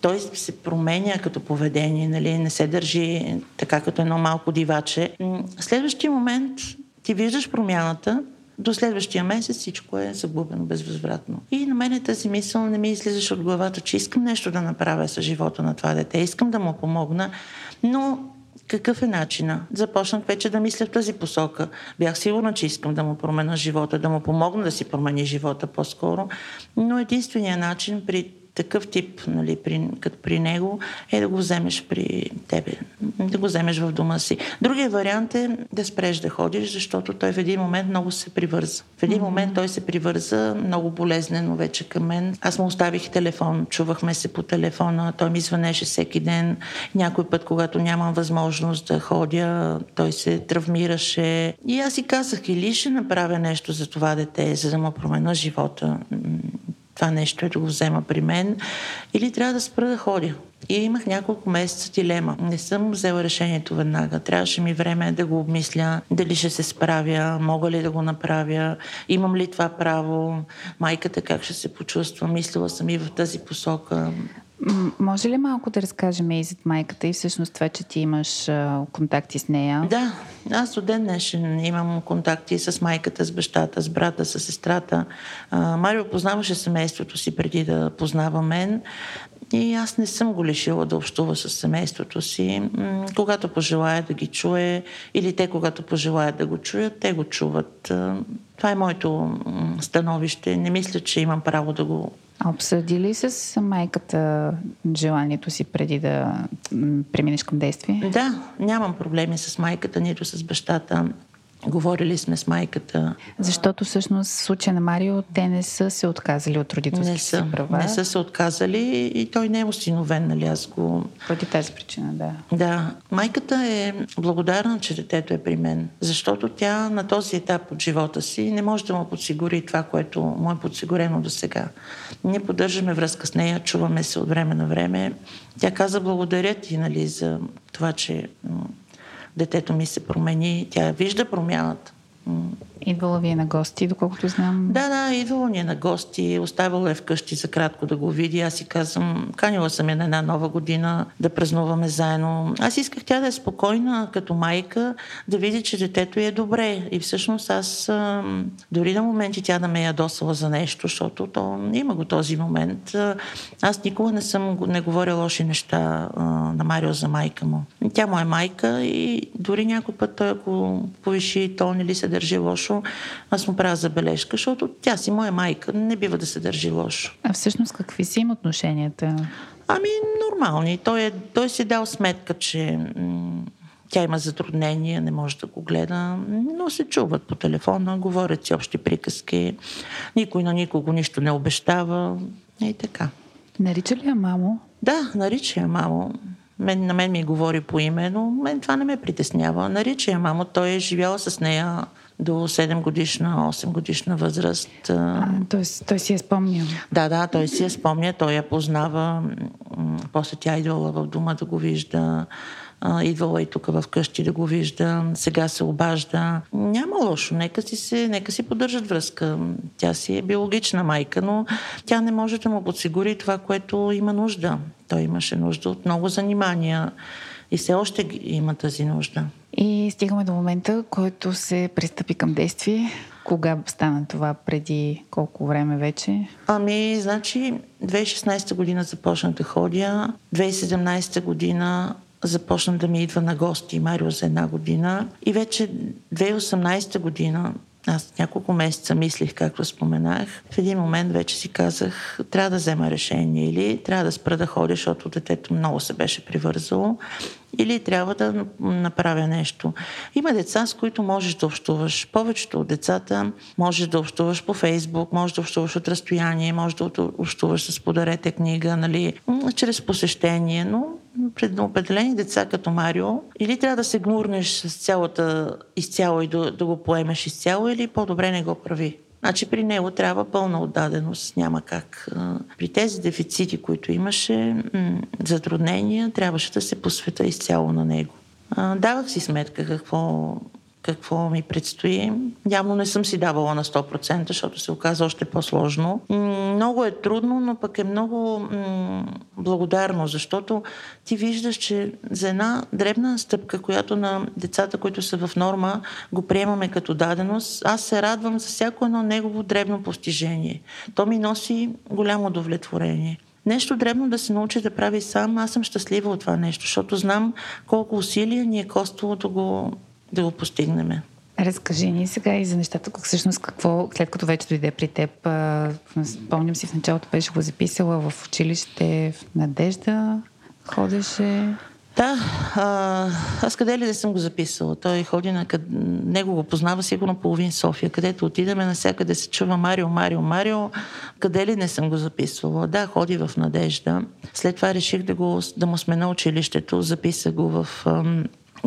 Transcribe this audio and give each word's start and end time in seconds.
той 0.00 0.18
се 0.18 0.62
променя 0.62 1.18
като 1.18 1.40
поведение, 1.40 2.08
нали? 2.08 2.38
не 2.38 2.50
се 2.50 2.66
държи 2.66 3.36
така 3.56 3.80
като 3.80 4.02
едно 4.02 4.18
малко 4.18 4.52
диваче. 4.52 5.12
Следващия 5.60 6.10
момент 6.10 6.58
ти 7.02 7.14
виждаш 7.14 7.50
промяната, 7.50 8.22
до 8.58 8.74
следващия 8.74 9.24
месец 9.24 9.58
всичко 9.58 9.98
е 9.98 10.14
загубено 10.14 10.64
безвъзвратно. 10.64 11.42
И 11.50 11.66
на 11.66 11.74
мен 11.74 12.00
тази 12.02 12.28
мисъл 12.28 12.66
не 12.66 12.78
ми 12.78 12.90
излизаше 12.90 13.34
от 13.34 13.42
главата, 13.42 13.80
че 13.80 13.96
искам 13.96 14.24
нещо 14.24 14.50
да 14.50 14.62
направя 14.62 15.08
с 15.08 15.22
живота 15.22 15.62
на 15.62 15.74
това 15.74 15.94
дете, 15.94 16.18
искам 16.18 16.50
да 16.50 16.58
му 16.58 16.72
помогна, 16.72 17.30
но 17.82 18.18
какъв 18.68 19.02
е 19.02 19.06
начина? 19.06 19.66
Започнах 19.72 20.26
вече 20.26 20.50
да 20.50 20.60
мисля 20.60 20.86
в 20.86 20.90
тази 20.90 21.12
посока. 21.12 21.68
Бях 21.98 22.18
сигурна, 22.18 22.54
че 22.54 22.66
искам 22.66 22.94
да 22.94 23.04
му 23.04 23.14
променя 23.14 23.56
живота, 23.56 23.98
да 23.98 24.08
му 24.08 24.20
помогна 24.20 24.64
да 24.64 24.70
си 24.70 24.84
промени 24.84 25.24
живота 25.24 25.66
по-скоро. 25.66 26.28
Но 26.76 26.98
единственият 26.98 27.60
начин 27.60 28.02
при 28.06 28.32
такъв 28.54 28.88
тип, 28.88 29.20
нали, 29.26 29.56
при, 29.56 29.88
като 30.00 30.18
при 30.22 30.38
него, 30.38 30.78
е 31.12 31.20
да 31.20 31.28
го 31.28 31.36
вземеш 31.36 31.86
при 31.88 32.30
тебе, 32.48 32.72
да 33.18 33.38
го 33.38 33.46
вземеш 33.46 33.78
в 33.78 33.92
дома 33.92 34.18
си. 34.18 34.38
Другия 34.62 34.90
вариант 34.90 35.34
е 35.34 35.56
да 35.72 35.84
спреш 35.84 36.18
да 36.18 36.28
ходиш, 36.28 36.72
защото 36.72 37.14
той 37.14 37.32
в 37.32 37.38
един 37.38 37.60
момент 37.60 37.88
много 37.88 38.10
се 38.10 38.30
привърза. 38.30 38.82
В 38.98 39.02
един 39.02 39.22
момент 39.22 39.54
той 39.54 39.68
се 39.68 39.86
привърза 39.86 40.54
много 40.64 40.90
болезнено 40.90 41.56
вече 41.56 41.88
към 41.88 42.06
мен. 42.06 42.36
Аз 42.40 42.58
му 42.58 42.66
оставих 42.66 43.10
телефон, 43.10 43.66
чувахме 43.70 44.14
се 44.14 44.32
по 44.32 44.42
телефона, 44.42 45.12
той 45.18 45.30
ми 45.30 45.40
звънеше 45.40 45.84
всеки 45.84 46.20
ден. 46.20 46.56
Някой 46.94 47.28
път, 47.28 47.44
когато 47.44 47.78
нямам 47.78 48.14
възможност 48.14 48.86
да 48.86 49.00
ходя, 49.00 49.80
той 49.94 50.12
се 50.12 50.38
травмираше. 50.38 51.54
И 51.68 51.80
аз 51.80 51.94
си 51.94 52.02
казах, 52.02 52.48
или 52.48 52.74
ще 52.74 52.90
направя 52.90 53.38
нещо 53.38 53.72
за 53.72 53.90
това 53.90 54.14
дете, 54.14 54.54
за 54.54 54.70
да 54.70 54.78
му 54.78 54.90
променя 54.90 55.34
живота 55.34 55.98
това 56.94 57.10
нещо 57.10 57.46
е 57.46 57.48
да 57.48 57.58
го 57.58 57.66
взема 57.66 58.02
при 58.02 58.20
мен, 58.20 58.56
или 59.14 59.32
трябва 59.32 59.54
да 59.54 59.60
спра 59.60 59.88
да 59.88 59.96
ходя. 59.96 60.34
И 60.68 60.74
имах 60.74 61.06
няколко 61.06 61.50
месеца 61.50 61.92
дилема. 61.92 62.36
Не 62.40 62.58
съм 62.58 62.90
взела 62.90 63.24
решението 63.24 63.74
веднага. 63.74 64.20
Трябваше 64.20 64.60
ми 64.60 64.72
време 64.72 65.12
да 65.12 65.26
го 65.26 65.40
обмисля, 65.40 66.00
дали 66.10 66.34
ще 66.34 66.50
се 66.50 66.62
справя, 66.62 67.38
мога 67.40 67.70
ли 67.70 67.82
да 67.82 67.90
го 67.90 68.02
направя, 68.02 68.76
имам 69.08 69.36
ли 69.36 69.46
това 69.46 69.68
право, 69.68 70.44
майката 70.80 71.22
как 71.22 71.42
ще 71.42 71.52
се 71.52 71.74
почувства. 71.74 72.28
Мислила 72.28 72.70
съм 72.70 72.88
и 72.88 72.98
в 72.98 73.10
тази 73.10 73.38
посока. 73.38 74.12
Може 74.98 75.28
ли 75.28 75.38
малко 75.38 75.70
да 75.70 75.82
разкажем 75.82 76.30
и 76.30 76.44
за 76.44 76.54
майката 76.64 77.06
и 77.06 77.12
всъщност 77.12 77.54
това, 77.54 77.68
че 77.68 77.84
ти 77.84 78.00
имаш 78.00 78.48
а, 78.48 78.80
контакти 78.92 79.38
с 79.38 79.48
нея? 79.48 79.86
Да, 79.90 80.12
аз 80.50 80.74
до 80.74 80.82
ден 80.82 81.04
днешен 81.04 81.64
имам 81.64 82.00
контакти 82.00 82.58
с 82.58 82.80
майката, 82.80 83.24
с 83.24 83.32
бащата, 83.32 83.82
с 83.82 83.88
брата, 83.88 84.24
с 84.24 84.40
сестрата. 84.40 85.04
А, 85.50 85.76
Марио 85.76 86.04
познаваше 86.04 86.54
семейството 86.54 87.18
си 87.18 87.36
преди 87.36 87.64
да 87.64 87.90
познава 87.98 88.42
мен. 88.42 88.82
И 89.52 89.74
аз 89.74 89.98
не 89.98 90.06
съм 90.06 90.32
го 90.32 90.44
лишила 90.44 90.86
да 90.86 90.96
общува 90.96 91.36
с 91.36 91.48
семейството 91.48 92.22
си. 92.22 92.70
Когато 93.16 93.48
пожелая 93.48 94.02
да 94.02 94.14
ги 94.14 94.26
чуе, 94.26 94.82
или 95.14 95.36
те, 95.36 95.46
когато 95.46 95.82
пожелаят 95.82 96.36
да 96.36 96.46
го 96.46 96.58
чуят, 96.58 97.00
те 97.00 97.12
го 97.12 97.24
чуват. 97.24 97.92
Това 98.62 98.70
е 98.70 98.74
моето 98.74 99.38
становище. 99.80 100.56
Не 100.56 100.70
мисля, 100.70 101.00
че 101.00 101.20
имам 101.20 101.40
право 101.40 101.72
да 101.72 101.84
го 101.84 102.12
Обсъди 102.44 103.00
ли 103.00 103.14
с 103.14 103.60
майката 103.60 104.52
желанието 104.96 105.50
си 105.50 105.64
преди 105.64 105.98
да 105.98 106.44
преминеш 107.12 107.42
към 107.42 107.58
действие? 107.58 108.10
Да, 108.12 108.42
нямам 108.58 108.94
проблеми 108.94 109.38
с 109.38 109.58
майката, 109.58 110.00
нито 110.00 110.24
с 110.24 110.42
бащата. 110.42 111.08
Говорили 111.66 112.18
сме 112.18 112.36
с 112.36 112.46
майката. 112.46 113.14
Защото 113.38 113.84
всъщност 113.84 114.30
в 114.30 114.34
случая 114.34 114.74
на 114.74 114.80
Марио 114.80 115.22
те 115.22 115.48
не 115.48 115.62
са 115.62 115.90
се 115.90 116.06
отказали 116.06 116.58
от 116.58 116.72
родителските 116.72 117.18
си 117.18 117.42
права. 117.52 117.78
Не 117.78 117.88
са 117.88 118.04
се 118.04 118.18
отказали 118.18 119.12
и 119.14 119.30
той 119.30 119.48
не 119.48 119.60
е 119.60 119.64
осиновен, 119.64 120.28
нали 120.28 120.44
аз 120.44 120.66
го... 120.66 121.04
Поради 121.26 121.46
тази 121.46 121.72
причина, 121.72 122.12
да. 122.12 122.30
Да. 122.56 122.94
Майката 123.10 123.64
е 123.66 123.92
благодарна, 124.18 124.78
че 124.80 124.94
детето 124.94 125.34
е 125.34 125.38
при 125.38 125.56
мен, 125.56 125.88
защото 126.00 126.48
тя 126.48 126.88
на 126.88 127.06
този 127.06 127.36
етап 127.36 127.72
от 127.72 127.82
живота 127.82 128.22
си 128.22 128.50
не 128.50 128.62
може 128.62 128.84
да 128.84 128.94
му 128.94 129.04
подсигури 129.04 129.66
това, 129.66 129.82
което 129.82 130.22
му 130.22 130.52
е 130.52 130.58
подсигурено 130.62 131.20
до 131.20 131.30
сега. 131.30 131.68
Ние 132.24 132.40
поддържаме 132.40 132.94
връзка 132.94 133.26
с 133.26 133.34
нея, 133.34 133.60
чуваме 133.60 134.02
се 134.02 134.18
от 134.18 134.28
време 134.28 134.54
на 134.54 134.66
време. 134.66 135.12
Тя 135.60 135.70
каза 135.70 136.00
благодаря 136.00 136.54
ти, 136.54 136.78
нали, 136.78 137.06
за 137.06 137.38
това, 137.72 137.92
че 137.92 138.28
детето 139.36 139.72
ми 139.72 139.86
се 139.86 140.06
промени. 140.06 140.66
Тя 140.70 140.92
вижда 140.92 141.30
промяната. 141.30 141.92
Идвала 142.86 143.20
ви 143.20 143.28
е 143.28 143.36
на 143.36 143.46
гости, 143.46 143.86
доколкото 143.86 144.28
знам. 144.28 144.68
Да, 144.70 144.88
да, 144.88 145.14
идвала 145.14 145.50
ни 145.50 145.58
е 145.58 145.64
на 145.64 145.74
гости, 145.74 146.38
оставила 146.42 146.90
е 146.90 146.94
вкъщи 146.94 147.34
за 147.34 147.48
кратко 147.48 147.86
да 147.86 147.96
го 147.96 148.10
види. 148.10 148.40
Аз 148.40 148.54
си 148.54 148.64
казвам, 148.64 149.30
канила 149.36 149.70
съм 149.70 149.88
я 149.88 149.96
на 149.96 150.04
една 150.04 150.22
нова 150.22 150.48
година 150.48 151.06
да 151.20 151.28
празнуваме 151.28 151.88
заедно. 151.88 152.54
Аз 152.60 152.76
исках 152.76 153.04
тя 153.04 153.20
да 153.20 153.26
е 153.26 153.32
спокойна 153.32 154.08
като 154.12 154.34
майка, 154.34 154.94
да 155.28 155.38
види, 155.38 155.62
че 155.62 155.78
детето 155.78 156.20
е 156.20 156.30
добре. 156.30 156.88
И 156.90 157.00
всъщност 157.00 157.50
аз 157.50 157.90
дори 158.72 158.94
на 158.94 159.02
моменти 159.02 159.42
тя 159.42 159.58
да 159.58 159.68
ме 159.68 159.80
е 159.80 159.84
ядосала 159.84 160.34
за 160.34 160.48
нещо, 160.48 160.88
защото 160.88 161.26
то 161.26 161.70
има 161.72 161.94
го 161.94 162.04
този 162.04 162.36
момент. 162.36 162.96
Аз 163.62 163.84
никога 163.84 164.12
не 164.12 164.22
съм 164.22 164.58
не 164.66 164.80
говоря 164.80 165.14
лоши 165.14 165.44
неща 165.44 166.08
на 166.56 166.64
Марио 166.64 166.92
за 166.92 167.08
майка 167.08 167.46
му. 167.46 167.64
Тя 167.94 168.06
му 168.06 168.18
е 168.18 168.24
майка 168.24 168.82
и 168.82 169.22
дори 169.38 169.66
някой 169.66 169.94
път 169.94 170.16
той 170.16 170.28
ако 170.28 170.82
повиши 171.02 171.56
тон 171.58 171.80
или 171.80 171.94
се 171.94 172.08
държи 172.08 172.38
лошо, 172.38 172.71
лошо, 172.72 172.82
аз 173.30 173.48
му 173.48 173.56
правя 173.56 173.76
забележка, 173.76 174.36
защото 174.36 174.68
тя 174.68 174.96
си 174.96 175.10
моя 175.10 175.32
майка, 175.32 175.72
не 175.72 175.96
бива 175.96 176.18
да 176.18 176.26
се 176.26 176.40
държи 176.40 176.70
лошо. 176.70 177.14
А 177.22 177.32
всъщност 177.32 177.72
какви 177.72 178.04
са 178.04 178.20
им 178.20 178.30
отношенията? 178.30 179.16
Ами 179.68 179.88
нормални. 180.30 180.78
Той, 180.78 181.02
е, 181.02 181.10
той 181.10 181.48
си 181.48 181.62
е 181.62 181.64
дал 181.64 181.86
сметка, 181.86 182.34
че 182.34 182.78
м- 182.96 183.42
тя 183.90 184.02
има 184.02 184.18
затруднения, 184.18 185.00
не 185.00 185.10
може 185.10 185.38
да 185.38 185.46
го 185.46 185.62
гледа, 185.62 186.16
но 186.58 186.70
се 186.70 186.84
чуват 186.84 187.22
по 187.22 187.34
телефона, 187.34 187.98
говорят 187.98 188.46
си 188.46 188.54
общи 188.54 188.78
приказки, 188.78 189.56
никой 190.16 190.42
на 190.42 190.52
никого 190.52 190.92
нищо 190.92 191.20
не 191.20 191.30
обещава 191.30 192.18
и 192.60 192.72
така. 192.72 193.08
Нарича 193.60 193.96
ли 193.96 194.08
я 194.08 194.14
мамо? 194.14 194.60
Да, 194.82 195.12
нарича 195.14 195.60
я 195.60 195.68
мамо. 195.68 196.14
Мен, 196.58 196.86
на 196.86 196.94
мен 196.94 197.12
ми 197.12 197.24
говори 197.24 197.60
по 197.60 197.80
име, 197.80 198.10
но 198.10 198.30
мен 198.30 198.60
това 198.60 198.76
не 198.76 198.84
ме 198.84 198.96
притеснява. 198.96 199.68
Нарича 199.68 200.10
я 200.10 200.18
мамо, 200.18 200.44
той 200.44 200.70
е 200.70 200.78
живял 200.78 201.18
с 201.18 201.40
нея 201.40 201.84
до 202.20 202.32
7 202.32 202.80
годишна, 202.80 203.52
8 203.52 203.66
годишна 203.66 204.16
възраст. 204.16 204.90
А, 204.90 205.28
тоест, 205.48 205.86
той 205.86 205.98
си 205.98 206.12
е 206.14 206.18
спомнял. 206.18 206.66
Да, 206.92 207.08
да, 207.08 207.26
той 207.26 207.48
си 207.48 207.64
е 207.64 207.70
спомня, 207.70 208.12
той 208.12 208.32
я 208.32 208.48
познава. 208.48 209.22
После 210.12 210.36
тя 210.40 210.56
идвала 210.56 210.92
в 210.92 211.06
дома 211.06 211.34
да 211.34 211.44
го 211.44 211.58
вижда. 211.58 212.26
идвала 213.02 213.42
и 213.42 213.46
тук 213.46 213.66
в 213.66 213.84
къщи 213.90 214.24
да 214.24 214.32
го 214.32 214.46
вижда, 214.46 215.04
сега 215.14 215.48
се 215.48 215.64
обажда. 215.64 216.40
Няма 216.52 216.96
лошо, 216.96 217.34
нека 217.34 217.62
си, 217.62 217.76
се, 217.76 218.08
нека 218.08 218.32
си 218.32 218.42
поддържат 218.42 218.88
връзка. 218.88 219.38
Тя 219.76 219.94
си 219.94 220.16
е 220.16 220.22
биологична 220.22 220.84
майка, 220.84 221.22
но 221.22 221.46
тя 221.86 222.00
не 222.00 222.12
може 222.12 222.38
да 222.38 222.48
му 222.48 222.64
подсигури 222.64 223.18
това, 223.18 223.38
което 223.38 223.90
има 223.94 224.12
нужда. 224.12 224.58
Той 224.88 225.00
имаше 225.00 225.36
нужда 225.36 225.70
от 225.70 225.84
много 225.84 226.08
занимания 226.08 226.92
и 227.52 227.56
все 227.56 227.74
още 227.74 228.08
има 228.22 228.54
тази 228.54 228.84
нужда. 228.84 229.24
И 229.56 229.90
стигаме 229.90 230.24
до 230.24 230.32
момента, 230.32 230.84
който 230.90 231.32
се 231.32 231.68
пристъпи 231.74 232.14
към 232.14 232.34
действие. 232.34 232.90
Кога 233.24 233.58
стана 233.66 234.06
това? 234.08 234.34
Преди 234.34 235.04
колко 235.10 235.46
време 235.46 235.76
вече? 235.76 236.28
Ами, 236.46 237.00
значи, 237.00 237.54
2016 237.84 238.54
година 238.54 238.82
започнах 238.82 239.32
да 239.32 239.44
ходя. 239.44 240.12
2017 240.34 241.22
година 241.22 241.94
започна 242.24 242.78
да 242.78 242.88
ми 242.88 243.02
идва 243.02 243.20
на 243.20 243.34
гости 243.34 243.80
Марио 243.80 244.10
за 244.10 244.26
една 244.26 244.46
година. 244.46 245.08
И 245.26 245.32
вече 245.32 245.70
2018 246.14 246.98
година 246.98 247.52
аз 247.86 248.12
няколко 248.18 248.52
месеца 248.52 248.94
мислих, 248.94 249.34
както 249.34 249.64
споменах. 249.64 250.42
В 250.50 250.58
един 250.58 250.78
момент 250.78 251.12
вече 251.12 251.36
си 251.36 251.48
казах, 251.48 252.20
трябва 252.30 252.50
да 252.50 252.56
взема 252.56 252.90
решение 252.90 253.50
или 253.50 253.82
трябва 253.82 254.04
да 254.04 254.12
спра 254.12 254.36
да 254.36 254.46
ходя, 254.46 254.72
защото 254.72 255.08
детето 255.08 255.54
много 255.54 255.80
се 255.80 255.92
беше 255.92 256.24
привързало, 256.24 256.98
или 257.58 257.80
трябва 257.80 258.14
да 258.14 258.44
направя 258.60 259.26
нещо. 259.26 259.72
Има 260.14 260.32
деца, 260.32 260.66
с 260.66 260.74
които 260.74 261.02
можеш 261.02 261.34
да 261.34 261.46
общуваш. 261.46 262.08
Повечето 262.12 262.60
от 262.60 262.66
децата 262.66 263.32
можеш 263.58 263.86
да 263.86 263.98
общуваш 263.98 264.44
по 264.44 264.54
Фейсбук, 264.54 265.12
можеш 265.12 265.34
да 265.34 265.40
общуваш 265.40 265.76
от 265.76 265.88
разстояние, 265.88 266.52
можеш 266.52 266.74
да 266.74 266.90
общуваш 267.18 267.62
с 267.62 267.80
подарете 267.80 268.32
книга, 268.32 268.76
нали, 268.76 269.12
чрез 269.54 269.82
посещение, 269.82 270.64
но 270.64 270.84
пред 271.34 271.58
определени 271.58 272.14
деца 272.14 272.46
като 272.46 272.70
Марио, 272.70 273.20
или 273.40 273.58
трябва 273.58 273.76
да 273.76 273.84
се 273.84 273.98
гнурнеш 273.98 274.48
с 274.48 274.76
цялата 274.76 275.56
изцяло 275.76 276.22
и 276.22 276.26
да, 276.26 276.52
да 276.52 276.66
го 276.66 276.82
поемеш 276.82 277.26
изцяло, 277.26 277.68
или 277.68 277.86
по-добре 277.86 278.30
не 278.30 278.42
го 278.42 278.54
прави. 278.54 278.98
Значи 279.24 279.46
при 279.46 279.64
него 279.64 279.90
трябва 279.90 280.24
пълна 280.24 280.62
отдаденост, 280.62 281.36
няма 281.36 281.60
как. 281.60 282.08
При 282.58 282.68
тези 282.68 283.00
дефицити, 283.00 283.62
които 283.62 283.92
имаше, 283.92 284.62
затруднения, 285.24 286.10
трябваше 286.10 286.52
да 286.52 286.60
се 286.60 286.82
посвета 286.82 287.26
изцяло 287.26 287.72
на 287.72 287.84
него. 287.84 288.14
Давах 288.76 289.10
си 289.10 289.20
сметка 289.20 289.66
какво 289.66 290.36
какво 290.82 291.30
ми 291.30 291.42
предстои. 291.42 292.12
Явно 292.50 292.76
не 292.76 292.86
съм 292.86 293.04
си 293.04 293.18
давала 293.18 293.54
на 293.54 293.64
100%, 293.64 294.28
защото 294.28 294.60
се 294.60 294.72
оказа 294.72 295.04
още 295.04 295.24
по-сложно. 295.24 296.00
Много 296.54 296.84
е 296.84 296.90
трудно, 296.90 297.40
но 297.40 297.54
пък 297.54 297.78
е 297.78 297.84
много 297.84 298.48
благодарно, 299.36 300.06
защото 300.06 300.62
ти 301.04 301.16
виждаш, 301.16 301.56
че 301.56 301.92
за 302.10 302.28
една 302.28 302.64
дребна 302.72 303.18
стъпка, 303.18 303.62
която 303.62 303.96
на 303.96 304.26
децата, 304.36 304.78
които 304.78 305.02
са 305.02 305.26
в 305.26 305.36
норма, 305.36 305.80
го 306.12 306.22
приемаме 306.22 306.68
като 306.68 306.94
даденост, 306.94 307.62
аз 307.66 307.80
се 307.80 308.02
радвам 308.02 308.38
за 308.38 308.46
всяко 308.46 308.84
едно 308.84 309.02
негово 309.02 309.42
дребно 309.42 309.82
постижение. 309.82 310.62
То 310.94 311.06
ми 311.06 311.18
носи 311.18 311.70
голямо 311.90 312.26
удовлетворение. 312.26 313.18
Нещо 313.46 313.76
дребно 313.76 314.08
да 314.08 314.18
се 314.18 314.32
научи 314.32 314.60
да 314.60 314.70
прави 314.70 315.00
сам, 315.00 315.38
аз 315.38 315.50
съм 315.50 315.62
щастлива 315.62 316.10
от 316.10 316.20
това 316.20 316.36
нещо, 316.36 316.62
защото 316.64 316.96
знам 316.96 317.34
колко 317.66 317.96
усилия 317.96 318.44
ни 318.44 318.60
е 318.60 318.68
коствало 318.68 319.16
да 319.16 319.28
го 319.28 319.72
да 320.12 320.22
го 320.22 320.30
постигнем. 320.30 320.90
Разкажи 321.40 321.90
ни 321.90 322.06
сега 322.06 322.34
и 322.34 322.44
за 322.44 322.56
нещата, 322.56 322.90
как 322.90 323.04
всъщност 323.04 323.42
какво, 323.42 323.88
след 323.96 324.10
като 324.10 324.26
вече 324.26 324.48
дойде 324.48 324.70
при 324.70 324.88
теб, 324.88 325.10
спомням 326.04 326.56
си 326.56 326.66
в 326.66 326.74
началото 326.74 327.08
беше 327.12 327.32
го 327.32 327.40
записала 327.40 328.10
в 328.10 328.26
училище 328.26 329.12
в 329.16 329.24
Надежда, 329.36 330.22
ходеше... 330.64 331.54
Да, 331.96 332.16
а, 332.56 333.08
аз 333.42 333.56
къде 333.56 333.78
ли 333.78 333.86
да 333.86 333.94
съм 333.94 334.12
го 334.12 334.18
записала? 334.18 334.76
Той 334.76 335.04
ходи 335.04 335.32
на 335.32 335.44
къд... 335.44 335.62
Него 336.04 336.34
го 336.34 336.42
познава 336.42 336.82
сигурно 336.82 337.14
половин 337.14 337.52
София, 337.52 337.90
където 337.90 338.26
отидеме, 338.26 338.66
навсякъде 338.66 339.14
се 339.14 339.30
чува 339.30 339.56
Марио, 339.56 339.88
Марио, 339.88 340.20
Марио. 340.20 340.70
Къде 341.18 341.46
ли 341.46 341.56
не 341.56 341.68
съм 341.68 341.88
го 341.88 341.96
записвала? 341.96 342.66
Да, 342.66 342.86
ходи 342.86 343.16
в 343.16 343.30
Надежда. 343.36 344.02
След 344.34 344.56
това 344.56 344.74
реших 344.74 345.02
да, 345.02 345.14
го, 345.14 345.40
да 345.56 345.66
му 345.66 345.78
сме 345.78 345.96
на 345.96 346.08
училището, 346.08 346.82
записах 346.82 347.32
го 347.32 347.48
в 347.48 347.86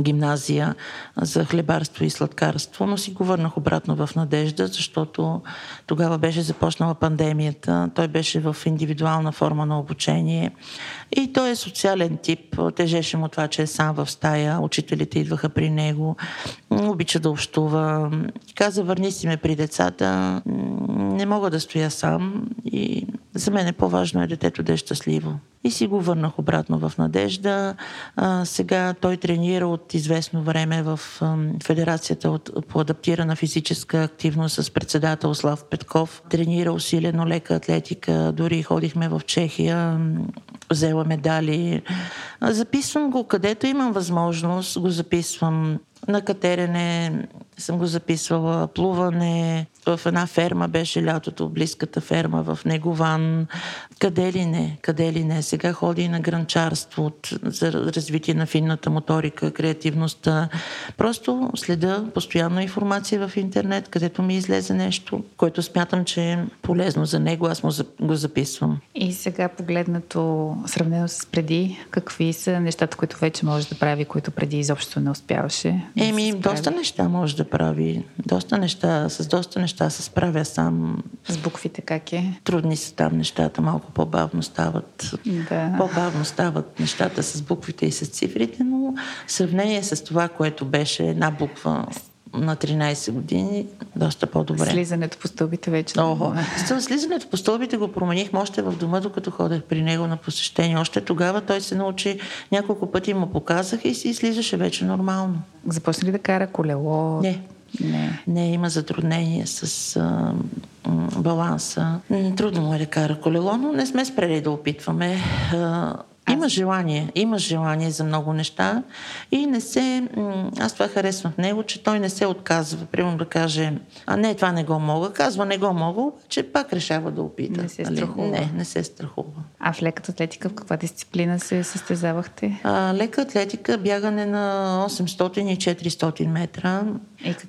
гимназия 0.02 0.76
за 1.18 1.46
хлебарство 1.46 2.04
и 2.04 2.10
сладкарство, 2.10 2.88
но 2.88 2.98
си 2.98 3.12
го 3.12 3.24
върнах 3.24 3.58
обратно 3.58 3.96
в 3.96 4.16
Надежда, 4.16 4.68
защото 4.68 5.42
тогава 5.88 6.18
беше 6.18 6.42
започнала 6.42 6.96
пандемията. 6.96 7.90
Той 7.96 8.08
беше 8.08 8.40
в 8.40 8.58
индивидуална 8.66 9.32
форма 9.32 9.66
на 9.66 9.80
обучение 9.80 10.52
и 11.12 11.34
той 11.34 11.50
е 11.50 11.56
социален 11.56 12.18
тип. 12.18 12.60
Тежеше 12.76 13.18
му 13.18 13.28
това, 13.28 13.48
че 13.48 13.62
е 13.62 13.68
сам 13.68 13.96
в 13.96 14.12
стая. 14.12 14.60
Учителите 14.62 15.20
идваха 15.20 15.50
при 15.50 15.70
него. 15.70 16.16
Обича 16.70 17.20
да 17.20 17.30
общува. 17.30 18.12
Каза, 18.56 18.84
върни 18.84 19.12
си 19.12 19.28
ме 19.28 19.38
при 19.38 19.56
децата. 19.56 20.42
Не 20.46 21.26
мога 21.26 21.50
да 21.50 21.60
стоя 21.60 21.92
сам 21.92 22.48
и 22.66 23.08
за 23.36 23.52
мен 23.52 23.68
е 23.68 23.74
по-важно 23.74 24.24
е 24.24 24.28
детето 24.28 24.64
да 24.64 24.74
е 24.74 24.78
щастливо. 24.78 25.40
И 25.64 25.72
си 25.72 25.88
го 25.88 26.02
върнах 26.02 26.40
обратно 26.40 26.80
в 26.80 26.98
Надежда. 26.98 27.76
А, 28.16 28.46
сега 28.46 28.94
той 29.02 29.18
тренира 29.18 29.68
от 29.68 29.94
известно 29.94 30.44
време 30.44 30.84
в 30.84 31.00
а, 31.22 31.38
Федерацията 31.64 32.30
от, 32.30 32.68
по 32.68 32.80
адаптирана 32.80 33.36
физическа 33.36 34.04
активност 34.04 34.64
с 34.64 34.72
председател 34.72 35.34
Слав 35.34 35.64
Петков. 35.64 36.22
Тренира 36.30 36.72
усилено 36.72 37.28
лека 37.28 37.56
атлетика. 37.56 38.32
Дори 38.36 38.64
ходихме 38.64 39.10
в 39.10 39.22
Чехия 39.26 40.00
взела 40.72 41.05
медали. 41.06 41.82
Записвам 42.42 43.10
го 43.10 43.24
където 43.24 43.68
имам 43.68 43.92
възможност, 43.92 44.80
го 44.80 44.90
записвам 44.90 45.80
на 46.08 46.22
катерене, 46.22 47.12
съм 47.58 47.78
го 47.78 47.86
записвала, 47.86 48.68
плуване, 48.68 49.68
в 49.86 50.00
една 50.06 50.28
ферма 50.28 50.68
беше 50.68 51.06
лятото, 51.06 51.50
близката 51.50 52.02
ферма 52.02 52.44
в 52.44 52.60
Негован. 52.66 53.48
Къде 54.00 54.34
ли 54.34 54.46
не, 54.46 54.78
къде 54.82 55.14
ли 55.14 55.24
не. 55.24 55.42
Сега 55.42 55.74
ходи 55.74 56.08
на 56.08 56.20
гранчарство 56.20 57.12
за 57.44 57.74
развитие 57.74 58.34
на 58.34 58.46
финната 58.46 58.90
моторика, 58.90 59.52
креативността. 59.52 60.50
Просто 60.98 61.52
следа 61.56 62.06
постоянно 62.14 62.62
информация 62.62 63.28
в 63.28 63.38
интернет, 63.38 63.88
където 63.88 64.22
ми 64.22 64.36
излезе 64.36 64.74
нещо, 64.74 65.24
което 65.38 65.62
смятам, 65.62 66.06
че 66.06 66.32
е 66.32 66.46
полезно 66.62 67.06
за 67.06 67.20
него, 67.20 67.48
аз 67.48 67.64
му 67.64 67.72
го 68.02 68.16
записвам. 68.16 68.80
И 68.96 69.14
сега 69.14 69.50
погледнато, 69.50 70.56
сравнено 70.66 71.08
с 71.08 71.26
преди, 71.26 71.80
какви 71.92 72.34
са 72.34 72.60
нещата, 72.60 72.98
които 72.98 73.18
вече 73.18 73.46
може 73.46 73.68
да 73.68 73.76
прави, 73.76 74.06
които 74.06 74.32
преди 74.32 74.60
изобщо 74.60 75.00
не 75.00 75.10
успяваше? 75.10 75.82
Еми, 75.98 76.34
доста 76.34 76.72
неща 76.72 77.10
може 77.10 77.36
да 77.36 77.50
прави. 77.50 78.06
Доста 78.26 78.58
неща, 78.58 79.10
с 79.10 79.28
доста 79.28 79.60
неща 79.60 79.90
се 79.90 80.04
справя 80.04 80.46
сам. 80.46 81.04
С 81.28 81.38
буквите 81.38 81.82
как 81.82 82.14
е? 82.14 82.40
Трудни 82.44 82.78
са 82.78 82.96
там 82.96 83.18
нещата, 83.18 83.62
малко 83.62 83.92
по-бавно 83.92 84.44
стават. 84.44 85.16
Да. 85.26 85.76
По-бавно 85.78 86.26
стават 86.26 86.80
нещата 86.80 87.24
с 87.24 87.42
буквите 87.42 87.86
и 87.86 87.92
с 87.92 88.06
цифрите, 88.06 88.64
но 88.64 88.94
в 89.28 89.32
сравнение 89.32 89.84
с 89.84 90.04
това, 90.04 90.28
което 90.28 90.66
беше 90.66 91.04
една 91.04 91.32
буква 91.32 91.86
на 92.38 92.56
13 92.56 93.12
години, 93.12 93.66
доста 93.96 94.28
по-добре. 94.28 94.66
Слизането 94.66 95.18
по 95.18 95.28
стълбите 95.28 95.72
вече. 95.72 96.00
Ого. 96.00 96.34
Слизането 96.80 97.28
по 97.28 97.38
стълбите 97.38 97.78
го 97.78 97.88
променихме 97.88 98.40
още 98.40 98.62
в 98.62 98.72
дома, 98.72 99.00
докато 99.00 99.32
ходех 99.32 99.62
при 99.62 99.82
него 99.82 100.08
на 100.08 100.18
посещение. 100.18 100.78
Още 100.78 101.02
тогава 101.02 101.42
той 101.42 101.62
се 101.62 101.76
научи, 101.76 102.20
няколко 102.52 102.92
пъти 102.92 103.14
му 103.14 103.28
показах 103.28 103.86
и 103.86 103.96
си 103.96 104.14
слизаше 104.14 104.58
вече 104.58 104.86
нормално. 104.86 105.42
Започна 105.68 106.08
ли 106.08 106.12
да 106.12 106.20
кара 106.20 106.48
колело? 106.48 107.22
Не. 107.22 107.42
Не. 107.82 108.20
Не, 108.28 108.52
има 108.52 108.70
затруднение 108.70 109.48
с 109.48 109.96
а, 109.96 110.34
баланса. 111.20 112.00
Трудно 112.38 112.62
му 112.62 112.74
е 112.74 112.78
да 112.78 112.86
кара 112.86 113.20
колело, 113.20 113.58
но 113.58 113.72
не 113.72 113.86
сме 113.86 114.06
спрели 114.06 114.42
да 114.42 114.52
опитваме. 114.52 115.18
А, 115.54 115.94
има 116.32 116.50
желание, 116.50 117.12
има 117.16 117.38
желание 117.38 117.92
за 117.92 118.04
много 118.04 118.34
неща 118.34 118.84
и 119.32 119.46
не 119.46 119.62
се... 119.62 120.08
Аз 120.60 120.74
това 120.74 120.88
харесвам 120.88 121.34
в 121.34 121.38
него, 121.38 121.64
че 121.64 121.84
той 121.84 122.00
не 122.00 122.10
се 122.10 122.26
отказва. 122.26 122.86
Примерно 122.86 123.18
да 123.18 123.26
каже, 123.26 123.74
а 124.06 124.18
не, 124.18 124.36
това 124.36 124.52
не 124.52 124.64
го 124.64 124.80
мога. 124.80 125.14
Казва, 125.14 125.46
не 125.46 125.58
го 125.58 125.74
мога, 125.74 126.12
че 126.30 126.44
пак 126.44 126.74
решава 126.74 127.12
да 127.12 127.22
опита. 127.22 127.62
Не 127.62 127.70
се 127.70 127.82
нали? 127.82 127.98
страхува. 127.98 128.28
Не, 128.28 128.52
не 128.56 128.66
се 128.66 128.84
страхува. 128.84 129.42
А 129.60 129.74
в 129.74 129.82
леката 129.82 130.12
атлетика 130.12 130.50
в 130.50 130.56
каква 130.56 130.78
дисциплина 130.78 131.40
се 131.40 131.64
състезавахте? 131.64 132.62
А, 132.64 132.94
лека 132.94 133.22
атлетика, 133.22 133.78
бягане 133.78 134.26
на 134.26 134.86
800 134.90 135.40
и 135.40 135.58
400 135.58 136.28
метра. 136.28 136.84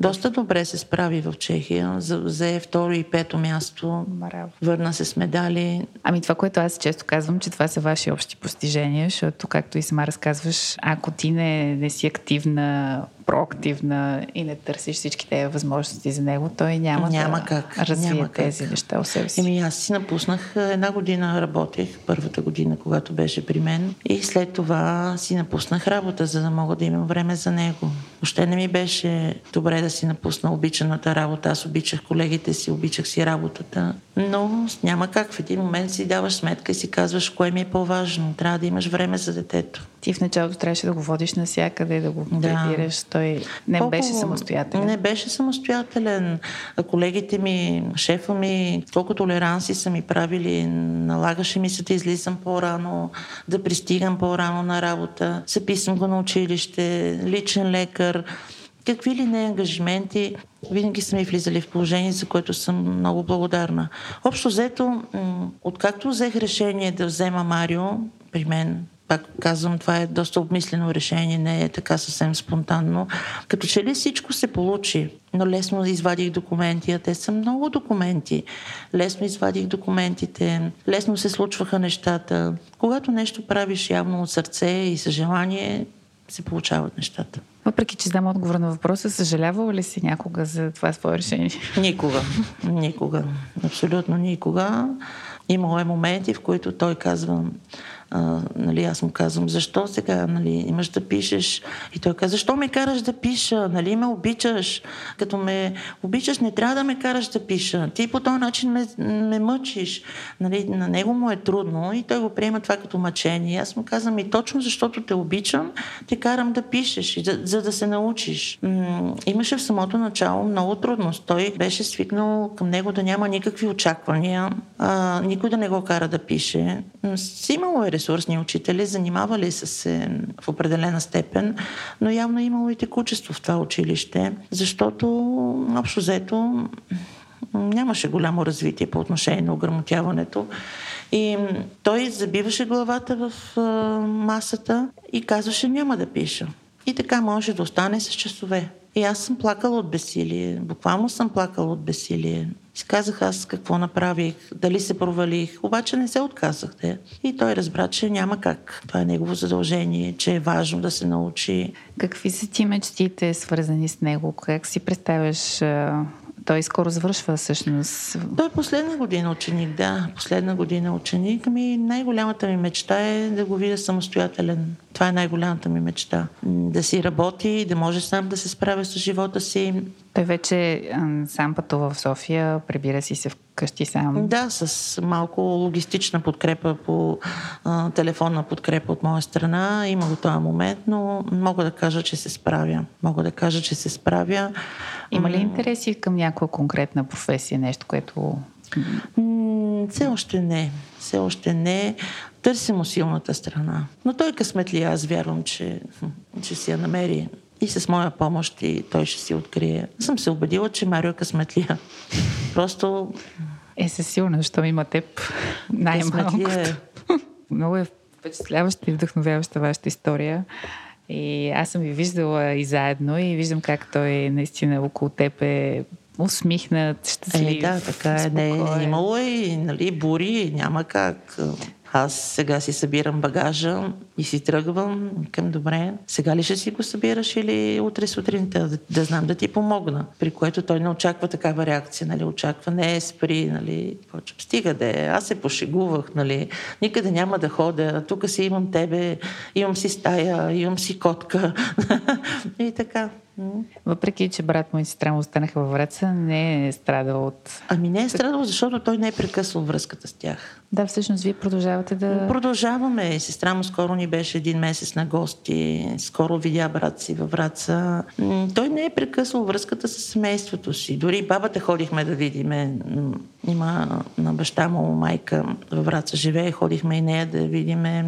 Доста 0.00 0.30
добре 0.30 0.64
се 0.64 0.78
справи 0.78 1.20
в 1.20 1.32
Чехия. 1.32 1.96
Взе 1.98 2.60
второ 2.60 2.92
и 2.92 3.04
пето 3.04 3.38
място. 3.38 4.04
Браво. 4.08 4.50
Върна 4.62 4.92
се 4.92 5.04
с 5.04 5.16
медали. 5.16 5.86
Ами 6.02 6.20
това, 6.20 6.34
което 6.34 6.60
аз 6.60 6.78
често 6.78 7.04
казвам, 7.06 7.38
че 7.38 7.50
това 7.50 7.68
са 7.68 7.80
ваши 7.80 8.10
общи 8.10 8.36
постижения, 8.36 9.06
защото, 9.10 9.48
както 9.48 9.78
и 9.78 9.82
сама 9.82 10.06
разказваш, 10.06 10.76
ако 10.82 11.10
ти 11.10 11.30
не, 11.30 11.76
не 11.76 11.90
си 11.90 12.06
активна 12.06 13.02
проактивна 13.26 14.26
и 14.34 14.44
не 14.44 14.54
търсиш 14.54 14.96
всички 14.96 15.28
тези 15.28 15.46
възможности 15.52 16.12
за 16.12 16.22
него, 16.22 16.50
той 16.56 16.78
няма, 16.78 17.10
няма 17.10 17.38
да 17.38 17.44
как. 17.44 17.78
развие 17.78 18.10
няма 18.10 18.28
тези 18.28 18.62
как. 18.62 18.70
неща 18.70 19.00
у 19.00 19.04
себе 19.04 19.28
си. 19.28 19.40
Еми 19.40 19.58
аз 19.60 19.74
си 19.74 19.92
напуснах 19.92 20.52
една 20.56 20.92
година 20.92 21.40
работех, 21.40 21.98
първата 22.06 22.42
година, 22.42 22.76
когато 22.82 23.12
беше 23.12 23.46
при 23.46 23.60
мен 23.60 23.94
и 24.04 24.22
след 24.22 24.52
това 24.52 25.14
си 25.16 25.34
напуснах 25.34 25.88
работа, 25.88 26.26
за 26.26 26.42
да 26.42 26.50
мога 26.50 26.76
да 26.76 26.84
имам 26.84 27.06
време 27.06 27.36
за 27.36 27.50
него. 27.50 27.90
Още 28.22 28.46
не 28.46 28.56
ми 28.56 28.68
беше 28.68 29.34
добре 29.52 29.82
да 29.82 29.90
си 29.90 30.06
напусна 30.06 30.52
обичаната 30.52 31.14
работа. 31.14 31.48
Аз 31.48 31.66
обичах 31.66 32.02
колегите 32.02 32.54
си, 32.54 32.70
обичах 32.70 33.08
си 33.08 33.26
работата, 33.26 33.94
но 34.16 34.66
няма 34.82 35.06
как. 35.06 35.32
В 35.32 35.40
един 35.40 35.60
момент 35.60 35.90
си 35.90 36.04
даваш 36.04 36.34
сметка 36.34 36.72
и 36.72 36.74
си 36.74 36.90
казваш 36.90 37.30
кое 37.30 37.50
ми 37.50 37.60
е 37.60 37.64
по-важно. 37.64 38.34
Трябва 38.36 38.58
да 38.58 38.66
имаш 38.66 38.86
време 38.86 39.18
за 39.18 39.34
детето. 39.34 39.86
Ти 40.00 40.12
в 40.12 40.20
началото 40.20 40.58
трябваше 40.58 40.86
да 40.86 40.92
го 40.92 41.02
водиш 41.02 41.34
навсякъде, 41.34 42.00
да 42.00 42.10
го 42.10 42.24
предираш. 42.24 42.94
Той 43.16 43.44
не 43.68 43.78
Колко... 43.78 43.90
беше 43.90 44.12
самостоятелен. 44.12 44.86
Не 44.86 44.96
беше 44.96 45.28
самостоятелен. 45.30 46.38
Колегите 46.90 47.38
ми, 47.38 47.84
шефа 47.96 48.34
ми, 48.34 48.84
колко 48.92 49.14
толеранси 49.14 49.74
са 49.74 49.90
ми 49.90 50.02
правили, 50.02 50.66
налагаше 50.66 51.58
ми 51.58 51.70
се 51.70 51.82
да 51.82 51.94
излизам 51.94 52.36
по-рано, 52.44 53.10
да 53.48 53.62
пристигам 53.62 54.18
по-рано 54.18 54.62
на 54.62 54.82
работа. 54.82 55.42
Записвам 55.46 55.98
го 55.98 56.06
на 56.06 56.18
училище, 56.18 57.18
личен 57.24 57.70
лекар 57.70 58.24
какви 58.86 59.14
ли 59.14 59.24
не 59.24 59.44
ангажименти, 59.44 60.36
винаги 60.70 61.00
сме 61.00 61.24
влизали 61.24 61.60
в 61.60 61.68
положение, 61.68 62.12
за 62.12 62.26
което 62.26 62.54
съм 62.54 62.98
много 62.98 63.22
благодарна. 63.22 63.88
Общо 64.24 64.48
взето, 64.48 65.02
откакто 65.62 66.08
взех 66.08 66.36
решение 66.36 66.92
да 66.92 67.06
взема 67.06 67.44
Марио 67.44 67.84
при 68.32 68.44
мен 68.44 68.86
пак 69.08 69.24
казвам, 69.40 69.78
това 69.78 69.96
е 69.96 70.06
доста 70.06 70.40
обмислено 70.40 70.94
решение, 70.94 71.38
не 71.38 71.64
е 71.64 71.68
така 71.68 71.98
съвсем 71.98 72.34
спонтанно. 72.34 73.06
Като 73.48 73.66
че 73.66 73.84
ли 73.84 73.94
всичко 73.94 74.32
се 74.32 74.46
получи, 74.46 75.10
но 75.34 75.46
лесно 75.46 75.84
извадих 75.84 76.30
документи, 76.30 76.92
а 76.92 76.98
те 76.98 77.14
са 77.14 77.32
много 77.32 77.70
документи. 77.70 78.42
Лесно 78.94 79.26
извадих 79.26 79.66
документите, 79.66 80.70
лесно 80.88 81.16
се 81.16 81.28
случваха 81.28 81.78
нещата. 81.78 82.54
Когато 82.78 83.10
нещо 83.10 83.46
правиш 83.46 83.90
явно 83.90 84.22
от 84.22 84.30
сърце 84.30 84.70
и 84.70 84.98
съжелание, 84.98 85.86
се 86.28 86.42
получават 86.42 86.96
нещата. 86.96 87.40
Въпреки, 87.64 87.96
че 87.96 88.08
знам 88.08 88.26
отговор 88.26 88.54
на 88.54 88.70
въпроса, 88.70 89.10
съжалявала 89.10 89.74
ли 89.74 89.82
си 89.82 90.00
някога 90.06 90.44
за 90.44 90.70
това 90.70 90.92
свое 90.92 91.18
решение? 91.18 91.50
Никога. 91.80 92.20
Никога. 92.64 93.24
Абсолютно 93.64 94.16
никога. 94.16 94.88
Имало 95.48 95.78
е 95.78 95.84
моменти, 95.84 96.34
в 96.34 96.40
които 96.40 96.72
той 96.72 96.94
казва, 96.94 97.44
а, 98.10 98.40
нали, 98.56 98.84
аз 98.84 99.02
му 99.02 99.10
казвам, 99.10 99.48
защо 99.48 99.86
сега 99.86 100.26
нали, 100.26 100.50
имаш 100.50 100.88
да 100.88 101.00
пишеш? 101.00 101.62
И 101.94 101.98
той 101.98 102.14
каза, 102.14 102.30
защо 102.30 102.56
ме 102.56 102.68
караш 102.68 103.02
да 103.02 103.12
пиша? 103.12 103.68
Нали, 103.68 103.96
ме 103.96 104.06
обичаш? 104.06 104.82
Като 105.18 105.36
ме 105.36 105.74
обичаш, 106.02 106.38
не 106.38 106.50
трябва 106.50 106.74
да 106.74 106.84
ме 106.84 106.98
караш 106.98 107.28
да 107.28 107.46
пиша. 107.46 107.90
Ти 107.94 108.08
по 108.08 108.20
този 108.20 108.38
начин 108.38 108.70
ме, 108.70 108.86
ме 109.04 109.38
мъчиш. 109.38 110.02
Нали, 110.40 110.64
на 110.68 110.88
него 110.88 111.14
му 111.14 111.30
е 111.30 111.36
трудно 111.36 111.92
и 111.92 112.02
той 112.02 112.20
го 112.20 112.28
приема 112.28 112.60
това 112.60 112.76
като 112.76 112.98
мъчение. 112.98 113.60
Аз 113.60 113.76
му 113.76 113.84
казвам, 113.84 114.18
и 114.18 114.30
точно 114.30 114.60
защото 114.60 115.02
те 115.02 115.14
обичам, 115.14 115.72
те 116.06 116.16
карам 116.16 116.52
да 116.52 116.62
пишеш, 116.62 117.22
за, 117.24 117.40
за 117.44 117.62
да 117.62 117.72
се 117.72 117.86
научиш. 117.86 118.58
М- 118.62 119.14
имаше 119.26 119.56
в 119.56 119.62
самото 119.62 119.98
начало 119.98 120.44
много 120.44 120.74
трудност. 120.74 121.24
Той 121.26 121.54
беше 121.58 121.84
свикнал 121.84 122.50
към 122.56 122.70
него 122.70 122.92
да 122.92 123.02
няма 123.02 123.28
никакви 123.28 123.66
очаквания, 123.66 124.50
а, 124.78 125.20
никой 125.24 125.50
да 125.50 125.56
не 125.56 125.68
го 125.68 125.84
кара 125.84 126.08
да 126.08 126.18
пише. 126.18 126.82
С 127.16 127.48
имало 127.48 127.84
е 127.84 127.92
ресурсни 127.96 128.38
учители, 128.38 128.86
занимавали 128.86 129.52
са 129.52 129.66
се 129.66 130.08
в 130.40 130.48
определена 130.48 131.00
степен, 131.00 131.56
но 132.00 132.10
явно 132.10 132.40
е 132.40 132.42
имало 132.42 132.70
и 132.70 132.76
текучество 132.76 133.34
в 133.34 133.42
това 133.42 133.56
училище, 133.56 134.32
защото 134.50 135.06
общо 135.78 136.00
взето 136.00 136.68
нямаше 137.54 138.08
голямо 138.08 138.46
развитие 138.46 138.86
по 138.86 138.98
отношение 138.98 139.42
на 139.42 139.54
ограмотяването. 139.54 140.46
И 141.12 141.36
той 141.82 142.10
забиваше 142.10 142.64
главата 142.64 143.16
в 143.16 143.32
масата 144.06 144.88
и 145.12 145.22
казваше 145.22 145.68
няма 145.68 145.96
да 145.96 146.06
пиша. 146.06 146.46
И 146.86 146.94
така 146.94 147.20
може 147.20 147.52
да 147.52 147.62
остане 147.62 148.00
с 148.00 148.10
часове. 148.10 148.68
И 148.94 149.02
аз 149.02 149.18
съм 149.18 149.36
плакала 149.36 149.78
от 149.78 149.90
бесилие. 149.90 150.58
Буквално 150.62 151.08
съм 151.08 151.28
плакала 151.28 151.72
от 151.72 151.80
бесилие. 151.80 152.48
Си 152.76 152.84
казах 152.84 153.22
аз 153.22 153.44
какво 153.44 153.78
направих, 153.78 154.34
дали 154.54 154.80
се 154.80 154.98
провалих, 154.98 155.58
обаче 155.62 155.96
не 155.96 156.08
се 156.08 156.20
отказахте. 156.20 156.98
И 157.24 157.36
той 157.36 157.56
разбра, 157.56 157.88
че 157.88 158.10
няма 158.10 158.40
как. 158.40 158.82
Това 158.88 159.00
е 159.00 159.04
негово 159.04 159.34
задължение, 159.34 160.14
че 160.18 160.34
е 160.34 160.40
важно 160.40 160.80
да 160.80 160.90
се 160.90 161.06
научи. 161.06 161.72
Какви 161.98 162.30
са 162.30 162.46
ти 162.46 162.64
мечтите, 162.64 163.34
свързани 163.34 163.88
с 163.88 164.00
него? 164.00 164.32
Как 164.32 164.66
си 164.66 164.80
представяш 164.80 165.62
той 166.46 166.62
скоро 166.62 166.90
завършва 166.90 167.36
всъщност. 167.36 168.16
Той 168.36 168.46
е 168.46 168.50
последна 168.50 168.96
година 168.96 169.30
ученик, 169.30 169.76
да. 169.76 170.08
Последна 170.14 170.54
година 170.54 170.94
ученик. 170.94 171.46
Ами 171.46 171.76
най-голямата 171.76 172.46
ми 172.46 172.56
мечта 172.56 173.00
е 173.00 173.30
да 173.30 173.44
го 173.44 173.56
видя 173.56 173.78
самостоятелен. 173.78 174.76
Това 174.92 175.08
е 175.08 175.12
най-голямата 175.12 175.68
ми 175.68 175.80
мечта. 175.80 176.26
Да 176.42 176.82
си 176.82 177.02
работи, 177.02 177.66
да 177.68 177.76
може 177.76 178.00
сам 178.00 178.28
да 178.28 178.36
се 178.36 178.48
справя 178.48 178.84
с 178.84 178.98
живота 178.98 179.40
си. 179.40 179.74
Той 180.16 180.24
вече 180.24 180.90
сам 181.26 181.54
пътува 181.54 181.90
в 181.90 182.00
София, 182.00 182.60
прибира 182.66 183.02
си 183.02 183.14
се 183.14 183.28
вкъщи 183.28 183.86
сам. 183.86 184.28
Да, 184.28 184.50
с 184.50 185.00
малко 185.02 185.40
логистична 185.40 186.20
подкрепа 186.20 186.76
по 186.86 187.18
а, 187.64 187.90
телефонна 187.90 188.42
подкрепа 188.42 188.92
от 188.92 189.02
моя 189.02 189.22
страна. 189.22 189.88
Има 189.88 190.06
го 190.06 190.16
този 190.16 190.38
момент, 190.38 190.78
но 190.86 191.24
мога 191.32 191.64
да 191.64 191.70
кажа, 191.70 192.02
че 192.02 192.16
се 192.16 192.28
справя. 192.28 192.84
Мога 193.02 193.22
да 193.22 193.30
кажа, 193.30 193.62
че 193.62 193.74
се 193.74 193.88
справя. 193.88 194.52
Има 195.10 195.30
ли 195.30 195.36
интереси 195.36 195.94
към 195.94 196.16
някаква 196.16 196.46
конкретна 196.46 197.04
професия, 197.04 197.58
нещо, 197.58 197.86
което... 197.86 198.38
все 199.90 200.06
още 200.06 200.40
не. 200.40 200.70
Все 200.98 201.18
още 201.18 201.54
не. 201.54 201.94
Търсим 202.42 202.84
силната 202.84 203.34
страна. 203.34 203.84
Но 204.04 204.14
той 204.14 204.32
късметли, 204.32 204.82
аз 204.82 205.04
вярвам, 205.04 205.42
че, 205.42 205.80
че 206.42 206.54
си 206.54 206.70
я 206.70 206.78
намери. 206.78 207.28
И 207.60 207.68
с 207.68 207.88
моя 207.88 208.10
помощ 208.10 208.62
и 208.62 208.82
той 208.90 209.06
ще 209.06 209.20
си 209.20 209.34
открие. 209.34 209.88
Съм 209.98 210.18
се 210.18 210.30
убедила, 210.30 210.68
че 210.68 210.86
Марио 210.86 211.10
е 211.10 211.14
късметлия. 211.14 211.78
Просто... 212.54 213.12
Е, 213.76 213.88
със 213.88 214.06
сигурно, 214.06 214.36
защото 214.36 214.66
има 214.66 214.84
теб 214.84 215.04
най-малкото. 215.72 216.50
Е. 216.50 216.76
Много 217.50 217.76
е 217.76 217.86
впечатляваща 218.18 218.90
и 218.90 218.94
вдъхновяваща 218.94 219.60
вашата 219.60 219.88
история. 219.88 220.44
И 221.08 221.50
аз 221.50 221.68
съм 221.68 221.82
ви 221.82 221.92
виждала 221.92 222.52
и 222.52 222.64
заедно 222.64 223.18
и 223.18 223.36
виждам 223.36 223.60
как 223.60 223.92
той 223.92 224.30
наистина 224.30 224.82
около 224.82 225.08
теб 225.08 225.42
е 225.42 225.84
усмихнат, 226.18 227.08
щастлив. 227.08 227.58
Е, 227.58 227.60
да, 227.60 227.80
така 227.80 228.22
е. 228.22 228.30
Не, 228.30 228.48
имало 228.82 229.16
и 229.16 229.56
нали, 229.56 229.90
бури, 229.90 230.52
няма 230.54 230.84
как. 230.84 231.38
Аз 231.96 232.14
сега 232.14 232.60
си 232.60 232.72
събирам 232.72 233.20
багажа 233.20 233.92
и 234.18 234.24
си 234.24 234.40
тръгвам. 234.40 235.10
Към 235.32 235.50
добре, 235.50 235.92
сега 236.06 236.36
ли 236.36 236.42
ще 236.42 236.56
си 236.56 236.70
го 236.70 236.82
събираш 236.82 237.36
или 237.36 237.80
утре 237.80 238.06
сутринта 238.06 238.68
да, 238.68 238.78
да 238.90 239.04
знам 239.04 239.26
да 239.26 239.34
ти 239.34 239.48
помогна. 239.48 240.06
При 240.18 240.30
което 240.30 240.62
той 240.62 240.80
не 240.80 240.88
очаква 240.88 241.28
такава 241.28 241.66
реакция, 241.66 242.06
нали, 242.06 242.24
очаква 242.24 242.72
не 242.72 243.00
спри, 243.00 243.46
нали, 243.46 243.96
почва. 244.12 244.36
Стига 244.38 244.74
да 244.74 244.86
е, 244.86 245.06
аз 245.06 245.26
се 245.26 245.34
пошегувах, 245.34 246.14
нали, 246.14 246.48
никъде 246.82 247.10
няма 247.10 247.38
да 247.38 247.48
ходя, 247.48 248.04
тук 248.08 248.28
си 248.30 248.42
имам 248.42 248.70
тебе, 248.70 249.18
имам 249.54 249.76
си 249.76 249.88
стая, 249.88 250.52
имам 250.52 250.78
си 250.78 250.98
котка 250.98 251.54
и 252.58 252.72
така. 252.72 253.10
Въпреки, 253.86 254.28
че 254.28 254.42
брат 254.42 254.72
му 254.72 254.78
и 254.80 254.84
сестра 254.84 255.12
му 255.12 255.18
останаха 255.18 255.60
във 255.60 255.70
Враца, 255.70 256.12
не 256.12 256.68
е 256.68 256.72
страдал 256.72 257.26
от... 257.26 257.62
Ами 257.68 257.88
не 257.88 258.02
е 258.02 258.08
страдал, 258.08 258.44
защото 258.44 258.80
той 258.80 258.98
не 258.98 259.08
е 259.08 259.12
прекъсвал 259.12 259.64
връзката 259.64 260.08
с 260.08 260.12
тях. 260.12 260.62
Да, 260.72 260.86
всъщност 260.86 261.24
вие 261.24 261.34
продължавате 261.34 261.94
да... 261.94 262.28
Продължаваме. 262.28 263.20
Сестра 263.20 263.54
му 263.54 263.64
скоро 263.64 263.94
ни 263.94 264.06
беше 264.06 264.38
един 264.38 264.58
месец 264.58 264.94
на 264.94 265.06
гости. 265.06 265.88
Скоро 265.98 266.38
видя 266.38 266.68
брат 266.68 267.00
си 267.00 267.14
във 267.14 267.30
Враца. 267.30 268.04
Той 268.54 268.68
не 268.68 268.84
е 268.84 268.90
прекъсвал 268.90 269.44
връзката 269.44 269.88
с 269.88 269.92
семейството 269.92 270.72
си. 270.72 270.96
Дори 270.96 271.26
бабата 271.26 271.60
ходихме 271.60 272.04
да 272.04 272.14
видиме. 272.14 272.74
Има 273.46 274.02
на 274.18 274.32
баща 274.32 274.68
му 274.68 274.94
майка 274.94 275.44
във 275.72 275.84
Враца 275.84 276.16
живее. 276.16 276.52
Ходихме 276.52 276.96
и 276.96 277.02
нея 277.02 277.26
да 277.26 277.38
видиме. 277.38 278.04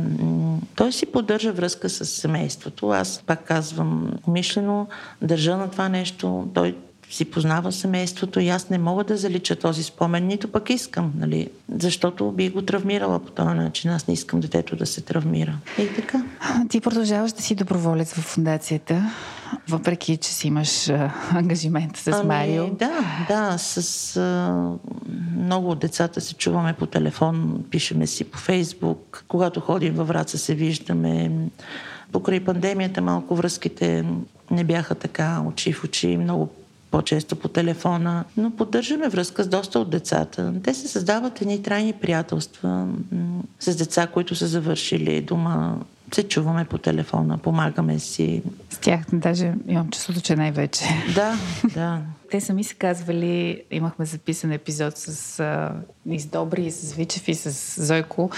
Той 0.77 0.92
си 0.92 1.07
поддържа 1.07 1.53
връзка 1.53 1.88
с 1.88 2.05
семейството. 2.05 2.88
Аз 2.88 3.22
пак 3.27 3.44
казвам 3.44 4.12
умишлено 4.27 4.87
държа 5.22 5.57
на 5.57 5.70
това 5.70 5.88
нещо. 5.88 6.48
Той 6.55 6.77
си 7.11 7.24
познава 7.24 7.72
семейството 7.72 8.40
и 8.40 8.48
аз 8.48 8.70
не 8.70 8.79
мога 8.79 9.05
да 9.05 9.16
залича 9.16 9.57
този 9.57 9.83
спомен, 9.83 10.27
нито 10.27 10.48
пък 10.48 10.70
искам, 10.70 11.12
нали? 11.16 11.48
защото 11.74 12.33
би 12.33 12.51
го 12.51 12.62
травмирала 12.62 13.18
по 13.18 13.31
този 13.31 13.48
начин. 13.48 13.90
Аз 13.90 14.07
не 14.07 14.14
искам 14.14 14.40
детето 14.40 14.77
да 14.77 14.87
се 14.87 15.01
травмира. 15.01 15.59
И 15.79 15.94
така. 15.96 16.24
Ти 16.68 16.81
продължаваш 16.81 17.33
да 17.33 17.42
си 17.42 17.55
доброволец 17.55 18.12
в 18.12 18.20
фундацията, 18.20 19.11
въпреки, 19.68 20.16
че 20.16 20.32
си 20.32 20.46
имаш 20.48 20.88
а, 20.88 21.12
ангажимент 21.30 21.96
с 21.96 22.08
ами, 22.08 22.28
Марио. 22.28 22.66
Да, 22.66 23.26
да. 23.28 23.58
С 23.58 24.16
а, 24.16 24.72
много 25.37 25.70
от 25.70 25.78
децата 25.78 26.20
се 26.20 26.34
чуваме 26.34 26.72
по 26.72 26.87
телефон, 26.87 27.64
пишеме 27.70 28.06
си 28.06 28.24
по 28.24 28.38
Фейсбук. 28.38 29.24
Когато 29.28 29.61
ходим 29.61 29.94
във 29.94 30.08
Враца 30.08 30.38
се 30.38 30.54
виждаме. 30.54 31.30
Покрай 32.12 32.40
пандемията 32.40 33.02
малко 33.02 33.37
връзките 33.37 34.04
не 34.50 34.64
бяха 34.64 34.94
така 34.94 35.42
очи 35.46 35.72
в 35.72 35.84
очи, 35.84 36.16
много 36.16 36.48
по-често 36.90 37.37
по 37.37 37.48
телефона, 37.48 38.24
но 38.37 38.50
поддържаме 38.50 39.08
връзка 39.08 39.44
с 39.44 39.48
доста 39.48 39.78
от 39.78 39.90
децата. 39.90 40.54
Те 40.64 40.74
се 40.74 40.88
създават 40.88 41.42
едни 41.42 41.62
трайни 41.62 41.92
приятелства 41.92 42.88
с 43.61 43.76
деца, 43.76 44.06
които 44.06 44.34
са 44.34 44.46
завършили 44.46 45.20
дома. 45.20 45.74
Се 46.14 46.29
чуваме 46.29 46.64
по 46.64 46.79
телефона, 46.79 47.38
помагаме 47.38 47.99
си. 47.99 48.42
С 48.71 48.79
тях 48.79 49.01
даже 49.12 49.55
имам 49.68 49.90
чувството, 49.90 50.21
че 50.21 50.37
най-вече. 50.37 50.85
Да, 51.14 51.37
да. 51.75 52.01
Те 52.31 52.40
сами 52.40 52.64
са 52.64 52.75
казвали, 52.75 53.62
имахме 53.71 54.05
записан 54.05 54.53
епизод 54.53 54.97
с 54.97 55.40
а, 55.40 55.73
и 56.07 56.21
с 56.21 56.27
Добри, 56.27 56.66
и 56.66 56.71
с 56.71 56.94
Вичев, 56.94 57.29
и 57.29 57.35
с 57.35 57.85
Зойко, 57.85 58.31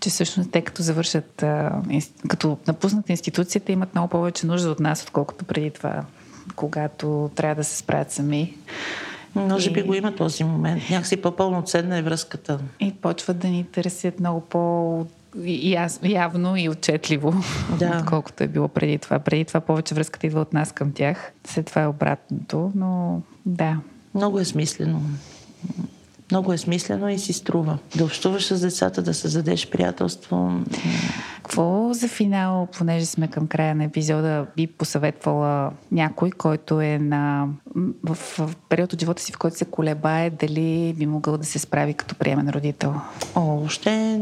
че 0.00 0.10
всъщност 0.10 0.50
те 0.50 0.62
като 0.62 0.82
завършат, 0.82 1.42
а, 1.42 1.82
като 2.28 2.58
напуснат 2.66 3.10
институцията, 3.10 3.72
имат 3.72 3.94
много 3.94 4.08
повече 4.08 4.46
нужда 4.46 4.70
от 4.70 4.80
нас, 4.80 5.02
отколкото 5.02 5.44
преди 5.44 5.70
това 5.70 6.04
когато 6.56 7.30
трябва 7.34 7.54
да 7.54 7.64
се 7.64 7.76
справят 7.76 8.10
сами. 8.10 8.56
Може 9.34 9.70
би 9.70 9.82
го 9.82 9.94
има 9.94 10.14
този 10.14 10.44
момент. 10.44 10.82
Някакси 10.90 11.16
по-пълноценна 11.16 11.98
е 11.98 12.02
връзката. 12.02 12.58
И 12.80 12.92
почват 12.92 13.38
да 13.38 13.48
ни 13.48 13.64
търсят 13.64 14.20
много 14.20 14.40
по 14.40 15.06
аз, 15.78 16.00
явно 16.02 16.56
и 16.56 16.68
отчетливо, 16.68 17.34
да. 17.78 17.98
отколкото 18.02 18.44
е 18.44 18.48
било 18.48 18.68
преди 18.68 18.98
това. 18.98 19.18
Преди 19.18 19.44
това 19.44 19.60
повече 19.60 19.94
връзката 19.94 20.26
идва 20.26 20.40
от 20.40 20.52
нас 20.52 20.72
към 20.72 20.92
тях. 20.92 21.32
След 21.44 21.66
това 21.66 21.82
е 21.82 21.86
обратното, 21.86 22.72
но 22.74 23.22
да. 23.46 23.80
Много 24.14 24.38
е 24.38 24.44
смислено. 24.44 25.02
Много 26.30 26.52
е 26.52 26.58
смислено 26.58 27.08
и 27.08 27.18
си 27.18 27.32
струва. 27.32 27.78
Да 27.96 28.04
общуваш 28.04 28.46
с 28.46 28.60
децата, 28.60 29.02
да 29.02 29.14
създадеш 29.14 29.70
приятелство. 29.70 30.60
Какво 31.36 31.92
за 31.92 32.08
финал, 32.08 32.68
понеже 32.78 33.06
сме 33.06 33.28
към 33.28 33.46
края 33.46 33.74
на 33.74 33.84
епизода, 33.84 34.46
би 34.56 34.66
посъветвала 34.66 35.70
някой, 35.92 36.30
който 36.30 36.80
е 36.80 36.98
на, 36.98 37.46
в, 38.04 38.14
в 38.14 38.56
период 38.68 38.92
от 38.92 39.00
живота 39.00 39.22
си, 39.22 39.32
в 39.32 39.38
който 39.38 39.56
се 39.56 39.64
колебае, 39.64 40.30
дали 40.30 40.94
би 40.96 41.06
могъл 41.06 41.38
да 41.38 41.44
се 41.44 41.58
справи 41.58 41.94
като 41.94 42.14
приемен 42.14 42.48
родител? 42.48 42.94
О, 43.34 43.64
още 43.64 44.20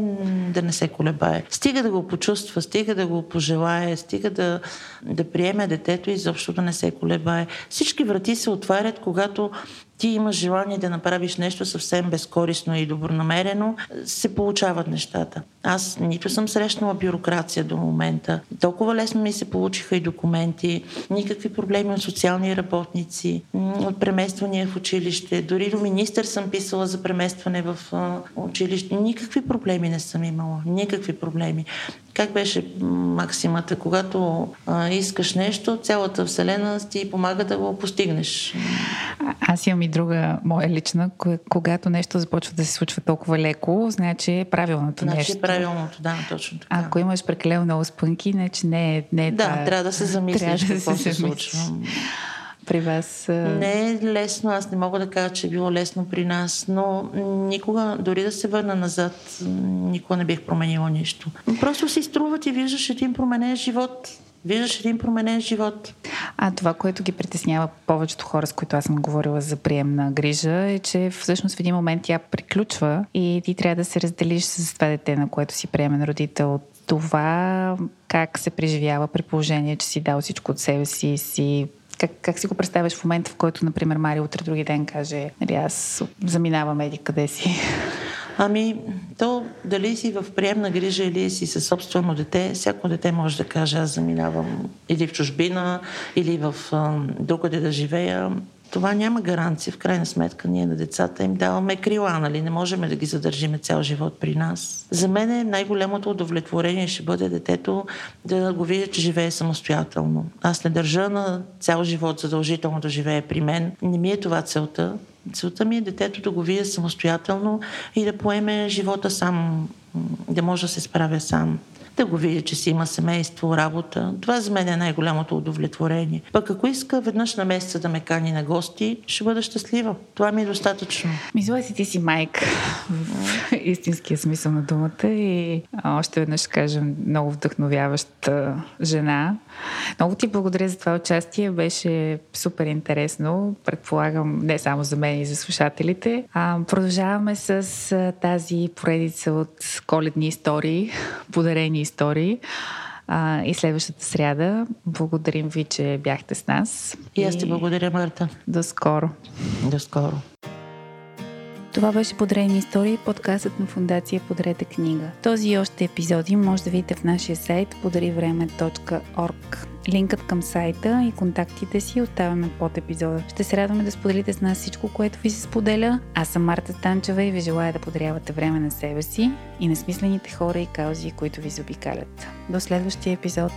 да 0.53 0.61
не 0.61 0.71
се 0.71 0.87
колебае. 0.87 1.43
Стига 1.49 1.83
да 1.83 1.91
го 1.91 2.07
почувства, 2.07 2.61
стига 2.61 2.95
да 2.95 3.07
го 3.07 3.21
пожелае, 3.21 3.97
стига 3.97 4.29
да, 4.29 4.59
да 5.03 5.31
приеме 5.31 5.67
детето 5.67 6.09
и 6.09 6.13
изобщо 6.13 6.53
да 6.53 6.61
не 6.61 6.73
се 6.73 6.91
колебае. 6.91 7.47
Всички 7.69 8.03
врати 8.03 8.35
се 8.35 8.49
отварят, 8.49 8.99
когато 8.99 9.51
ти 9.97 10.07
имаш 10.07 10.35
желание 10.35 10.77
да 10.77 10.89
направиш 10.89 11.37
нещо 11.37 11.65
съвсем 11.65 12.09
безкорисно 12.09 12.77
и 12.77 12.85
добронамерено, 12.85 13.75
се 14.05 14.35
получават 14.35 14.87
нещата. 14.87 15.41
Аз 15.63 15.99
нито 15.99 16.29
съм 16.29 16.47
срещнала 16.47 16.93
бюрокрация 16.93 17.63
до 17.63 17.77
момента. 17.77 18.39
Толкова 18.59 18.95
лесно 18.95 19.21
ми 19.21 19.33
се 19.33 19.49
получиха 19.49 19.95
и 19.95 19.99
документи, 19.99 20.83
никакви 21.09 21.53
проблеми 21.53 21.93
от 21.93 22.01
социални 22.01 22.55
работници, 22.55 23.43
от 23.53 23.99
премествания 23.99 24.67
в 24.67 24.75
училище. 24.75 25.41
Дори 25.41 25.69
до 25.69 25.79
министър 25.79 26.23
съм 26.23 26.49
писала 26.49 26.87
за 26.87 27.03
преместване 27.03 27.61
в 27.61 27.77
училище. 28.35 28.95
Никакви 28.95 29.47
проблеми 29.47 29.89
не 29.89 29.99
съм 29.99 30.23
имала. 30.23 30.61
Никакви 30.65 31.13
проблеми. 31.13 31.65
Как 32.17 32.31
беше 32.31 32.65
максимата? 32.81 33.75
Когато 33.75 34.47
а, 34.67 34.89
искаш 34.89 35.33
нещо, 35.33 35.77
цялата 35.83 36.25
Вселена 36.25 36.89
ти 36.89 37.11
помага 37.11 37.43
да 37.43 37.57
го 37.57 37.79
постигнеш. 37.79 38.55
А, 39.19 39.35
аз 39.53 39.67
имам 39.67 39.81
и 39.81 39.87
друга 39.87 40.39
моя 40.43 40.69
лична. 40.69 41.09
Когато 41.49 41.89
нещо 41.89 42.19
започва 42.19 42.53
да 42.53 42.65
се 42.65 42.73
случва 42.73 43.01
толкова 43.01 43.39
леко, 43.39 43.87
значи 43.89 44.39
е 44.39 44.45
правилното 44.45 45.03
значи 45.03 45.17
нещо. 45.17 45.31
Значи 45.31 45.37
е 45.37 45.41
правилното, 45.41 46.01
да, 46.01 46.15
точно 46.29 46.59
така. 46.59 46.83
Ако 46.85 46.99
имаш 46.99 47.25
прекалено 47.25 47.65
много 47.65 47.85
спънки, 47.85 48.31
значи 48.31 48.67
не 48.67 48.97
е, 48.97 49.03
не 49.11 49.27
е 49.27 49.31
Да, 49.31 49.43
това... 49.43 49.65
трябва 49.65 49.83
да 49.83 49.91
се 49.91 50.05
замислиш 50.05 50.61
трябва 50.61 50.75
какво 50.75 50.91
да 50.91 50.97
се, 50.97 51.03
се 51.03 51.13
случва 51.13 51.59
при 52.67 52.79
вас? 52.79 53.25
Не 53.29 53.91
е 53.91 53.99
лесно, 54.03 54.49
аз 54.49 54.71
не 54.71 54.77
мога 54.77 54.99
да 54.99 55.09
кажа, 55.09 55.33
че 55.33 55.47
е 55.47 55.49
било 55.49 55.71
лесно 55.71 56.05
при 56.09 56.25
нас, 56.25 56.65
но 56.67 57.09
никога, 57.47 57.97
дори 57.99 58.23
да 58.23 58.31
се 58.31 58.47
върна 58.47 58.75
назад, 58.75 59.39
никога 59.67 60.17
не 60.17 60.25
бих 60.25 60.41
променила 60.41 60.89
нищо. 60.89 61.31
Просто 61.59 61.89
си 61.89 62.03
струват 62.03 62.45
и 62.45 62.51
виждаш 62.51 62.89
един 62.89 63.13
променен 63.13 63.55
живот. 63.55 64.09
Виждаш 64.45 64.79
един 64.79 64.97
променен 64.97 65.41
живот. 65.41 65.93
А 66.37 66.51
това, 66.51 66.73
което 66.73 67.03
ги 67.03 67.11
притеснява 67.11 67.67
повечето 67.85 68.25
хора, 68.25 68.47
с 68.47 68.53
които 68.53 68.75
аз 68.75 68.83
съм 68.83 68.95
говорила 68.95 69.41
за 69.41 69.55
приемна 69.55 70.11
грижа, 70.11 70.51
е, 70.51 70.79
че 70.79 71.09
всъщност 71.09 71.55
в 71.55 71.59
един 71.59 71.75
момент 71.75 72.01
тя 72.01 72.19
приключва 72.19 73.05
и 73.13 73.41
ти 73.45 73.55
трябва 73.55 73.75
да 73.75 73.85
се 73.85 74.01
разделиш 74.01 74.43
с 74.43 74.73
това 74.73 74.87
дете, 74.87 75.15
на 75.15 75.29
което 75.29 75.53
си 75.53 75.67
приемен 75.67 76.03
родител. 76.03 76.59
Това 76.85 77.77
как 78.07 78.39
се 78.39 78.49
преживява 78.49 79.07
при 79.07 79.21
положение, 79.21 79.75
че 79.75 79.87
си 79.87 79.99
дал 79.99 80.21
всичко 80.21 80.51
от 80.51 80.59
себе 80.59 80.85
си 80.85 81.17
си 81.17 81.67
как, 81.99 82.11
как 82.21 82.39
си 82.39 82.47
го 82.47 82.55
представяш 82.55 82.95
в 82.95 83.03
момента, 83.03 83.31
в 83.31 83.35
който, 83.35 83.65
например, 83.65 83.97
Мари 83.97 84.19
утре 84.19 84.43
други 84.43 84.63
ден 84.63 84.85
каже, 84.85 85.29
нали, 85.41 85.55
аз 85.55 86.03
заминавам 86.25 86.81
еди 86.81 86.97
къде 86.97 87.27
си? 87.27 87.55
Ами, 88.37 88.75
то 89.17 89.45
дали 89.65 89.95
си 89.95 90.11
в 90.11 90.25
приемна 90.35 90.69
грижа 90.69 91.03
или 91.03 91.29
си 91.29 91.47
със 91.47 91.65
собствено 91.65 92.15
дете, 92.15 92.51
всяко 92.53 92.87
дете 92.87 93.11
може 93.11 93.37
да 93.37 93.43
каже, 93.43 93.77
аз 93.77 93.93
заминавам 93.93 94.69
или 94.89 95.07
в 95.07 95.11
чужбина, 95.11 95.79
или 96.15 96.37
в 96.37 96.55
другаде 97.19 97.59
да 97.59 97.71
живея 97.71 98.31
това 98.71 98.93
няма 98.93 99.21
гаранция. 99.21 99.73
В 99.73 99.77
крайна 99.77 100.05
сметка 100.05 100.47
ние 100.47 100.65
на 100.65 100.75
децата 100.75 101.23
им 101.23 101.35
даваме 101.35 101.75
крила, 101.75 102.19
нали? 102.19 102.41
Не 102.41 102.49
можем 102.49 102.81
да 102.81 102.95
ги 102.95 103.05
задържиме 103.05 103.57
цял 103.57 103.83
живот 103.83 104.19
при 104.19 104.35
нас. 104.35 104.87
За 104.91 105.07
мен 105.07 105.49
най-голямото 105.49 106.09
удовлетворение 106.09 106.87
ще 106.87 107.03
бъде 107.03 107.29
детето 107.29 107.85
да 108.25 108.53
го 108.53 108.63
видя, 108.63 108.87
че 108.87 109.01
живее 109.01 109.31
самостоятелно. 109.31 110.25
Аз 110.41 110.63
не 110.63 110.69
държа 110.69 111.09
на 111.09 111.41
цял 111.59 111.83
живот 111.83 112.19
задължително 112.19 112.79
да 112.79 112.89
живее 112.89 113.21
при 113.21 113.41
мен. 113.41 113.71
Не 113.81 113.97
ми 113.97 114.11
е 114.11 114.19
това 114.19 114.41
целта. 114.41 114.93
Целта 115.33 115.65
ми 115.65 115.77
е 115.77 115.81
детето 115.81 116.21
да 116.21 116.31
го 116.31 116.41
видя 116.41 116.65
самостоятелно 116.65 117.59
и 117.95 118.05
да 118.05 118.17
поеме 118.17 118.69
живота 118.69 119.09
сам, 119.09 119.67
да 120.29 120.41
може 120.41 120.61
да 120.61 120.67
се 120.67 120.81
справя 120.81 121.19
сам 121.19 121.59
да 121.97 122.05
го 122.05 122.17
видя, 122.17 122.41
че 122.41 122.55
си 122.55 122.69
има 122.69 122.87
семейство, 122.87 123.57
работа. 123.57 124.13
Това 124.21 124.41
за 124.41 124.51
мен 124.51 124.67
е 124.67 124.77
най-голямото 124.77 125.37
удовлетворение. 125.37 126.21
Пък 126.33 126.49
ако 126.49 126.67
иска 126.67 127.01
веднъж 127.01 127.35
на 127.35 127.45
месеца 127.45 127.79
да 127.79 127.89
ме 127.89 127.99
кани 127.99 128.31
на 128.31 128.43
гости, 128.43 128.97
ще 129.07 129.23
бъда 129.23 129.41
щастлива. 129.41 129.95
Това 130.15 130.31
ми 130.31 130.41
е 130.41 130.45
достатъчно. 130.45 131.09
Мисля 131.35 131.63
си, 131.63 131.73
ти 131.73 131.85
си 131.85 131.99
майка 131.99 132.45
в 132.89 133.51
истинския 133.63 134.17
смисъл 134.17 134.51
на 134.51 134.61
думата 134.61 135.07
и 135.07 135.61
още 135.85 136.19
веднъж 136.19 136.47
кажем 136.47 136.95
много 137.07 137.31
вдъхновяваща 137.31 138.63
жена. 138.81 139.35
Много 139.99 140.15
ти 140.15 140.27
благодаря 140.27 140.69
за 140.69 140.79
това 140.79 140.95
участие. 140.95 141.51
Беше 141.51 142.19
супер 142.33 142.65
интересно. 142.65 143.55
Предполагам 143.65 144.39
не 144.39 144.57
само 144.57 144.83
за 144.83 144.95
мен 144.95 145.21
и 145.21 145.25
за 145.25 145.35
слушателите. 145.35 146.23
А, 146.33 146.59
продължаваме 146.67 147.35
с 147.35 148.13
тази 148.21 148.69
поредица 148.75 149.31
от 149.31 149.81
коледни 149.87 150.27
истории, 150.27 150.91
подарени 151.31 151.81
истории. 151.87 152.39
А, 153.07 153.43
и 153.43 153.53
следващата 153.53 154.05
сряда. 154.05 154.67
Благодарим 154.85 155.49
ви, 155.49 155.63
че 155.63 155.99
бяхте 156.03 156.35
с 156.35 156.47
нас. 156.47 156.97
И 157.15 157.23
аз 157.23 157.37
ти 157.37 157.45
благодаря, 157.45 157.91
Марта. 157.91 158.29
До 158.47 158.63
скоро. 158.63 159.09
До 159.63 159.79
скоро. 159.79 160.13
Това 161.73 161.91
беше 161.91 162.17
Подрени 162.17 162.57
истории, 162.57 162.97
подкастът 163.05 163.59
на 163.59 163.65
фундация 163.65 164.21
Подрете 164.27 164.65
книга. 164.65 165.11
Този 165.23 165.49
и 165.49 165.57
още 165.57 165.83
епизоди 165.83 166.35
може 166.35 166.63
да 166.63 166.69
видите 166.69 166.95
в 166.95 167.03
нашия 167.03 167.35
сайт 167.35 167.75
pодаривреме.org. 167.83 169.76
Линкът 169.89 170.27
към 170.27 170.41
сайта 170.41 171.03
и 171.07 171.11
контактите 171.11 171.81
си 171.81 172.01
оставяме 172.01 172.49
под 172.59 172.77
епизода. 172.77 173.23
Ще 173.29 173.43
се 173.43 173.57
радваме 173.57 173.83
да 173.83 173.91
споделите 173.91 174.33
с 174.33 174.41
нас 174.41 174.57
всичко, 174.57 174.93
което 174.93 175.19
ви 175.19 175.29
се 175.29 175.41
споделя. 175.41 175.99
Аз 176.15 176.27
съм 176.27 176.45
Марта 176.45 176.73
Станчева 176.73 177.23
и 177.23 177.31
ви 177.31 177.39
желая 177.39 177.73
да 177.73 177.79
подарявате 177.79 178.33
време 178.33 178.59
на 178.59 178.71
себе 178.71 179.01
си 179.01 179.31
и 179.59 179.67
на 179.67 179.75
смислените 179.75 180.31
хора 180.31 180.59
и 180.59 180.65
каузи, 180.65 181.11
които 181.11 181.41
ви 181.41 181.49
заобикалят. 181.49 182.27
До 182.49 182.59
следващия 182.59 183.13
епизод! 183.13 183.51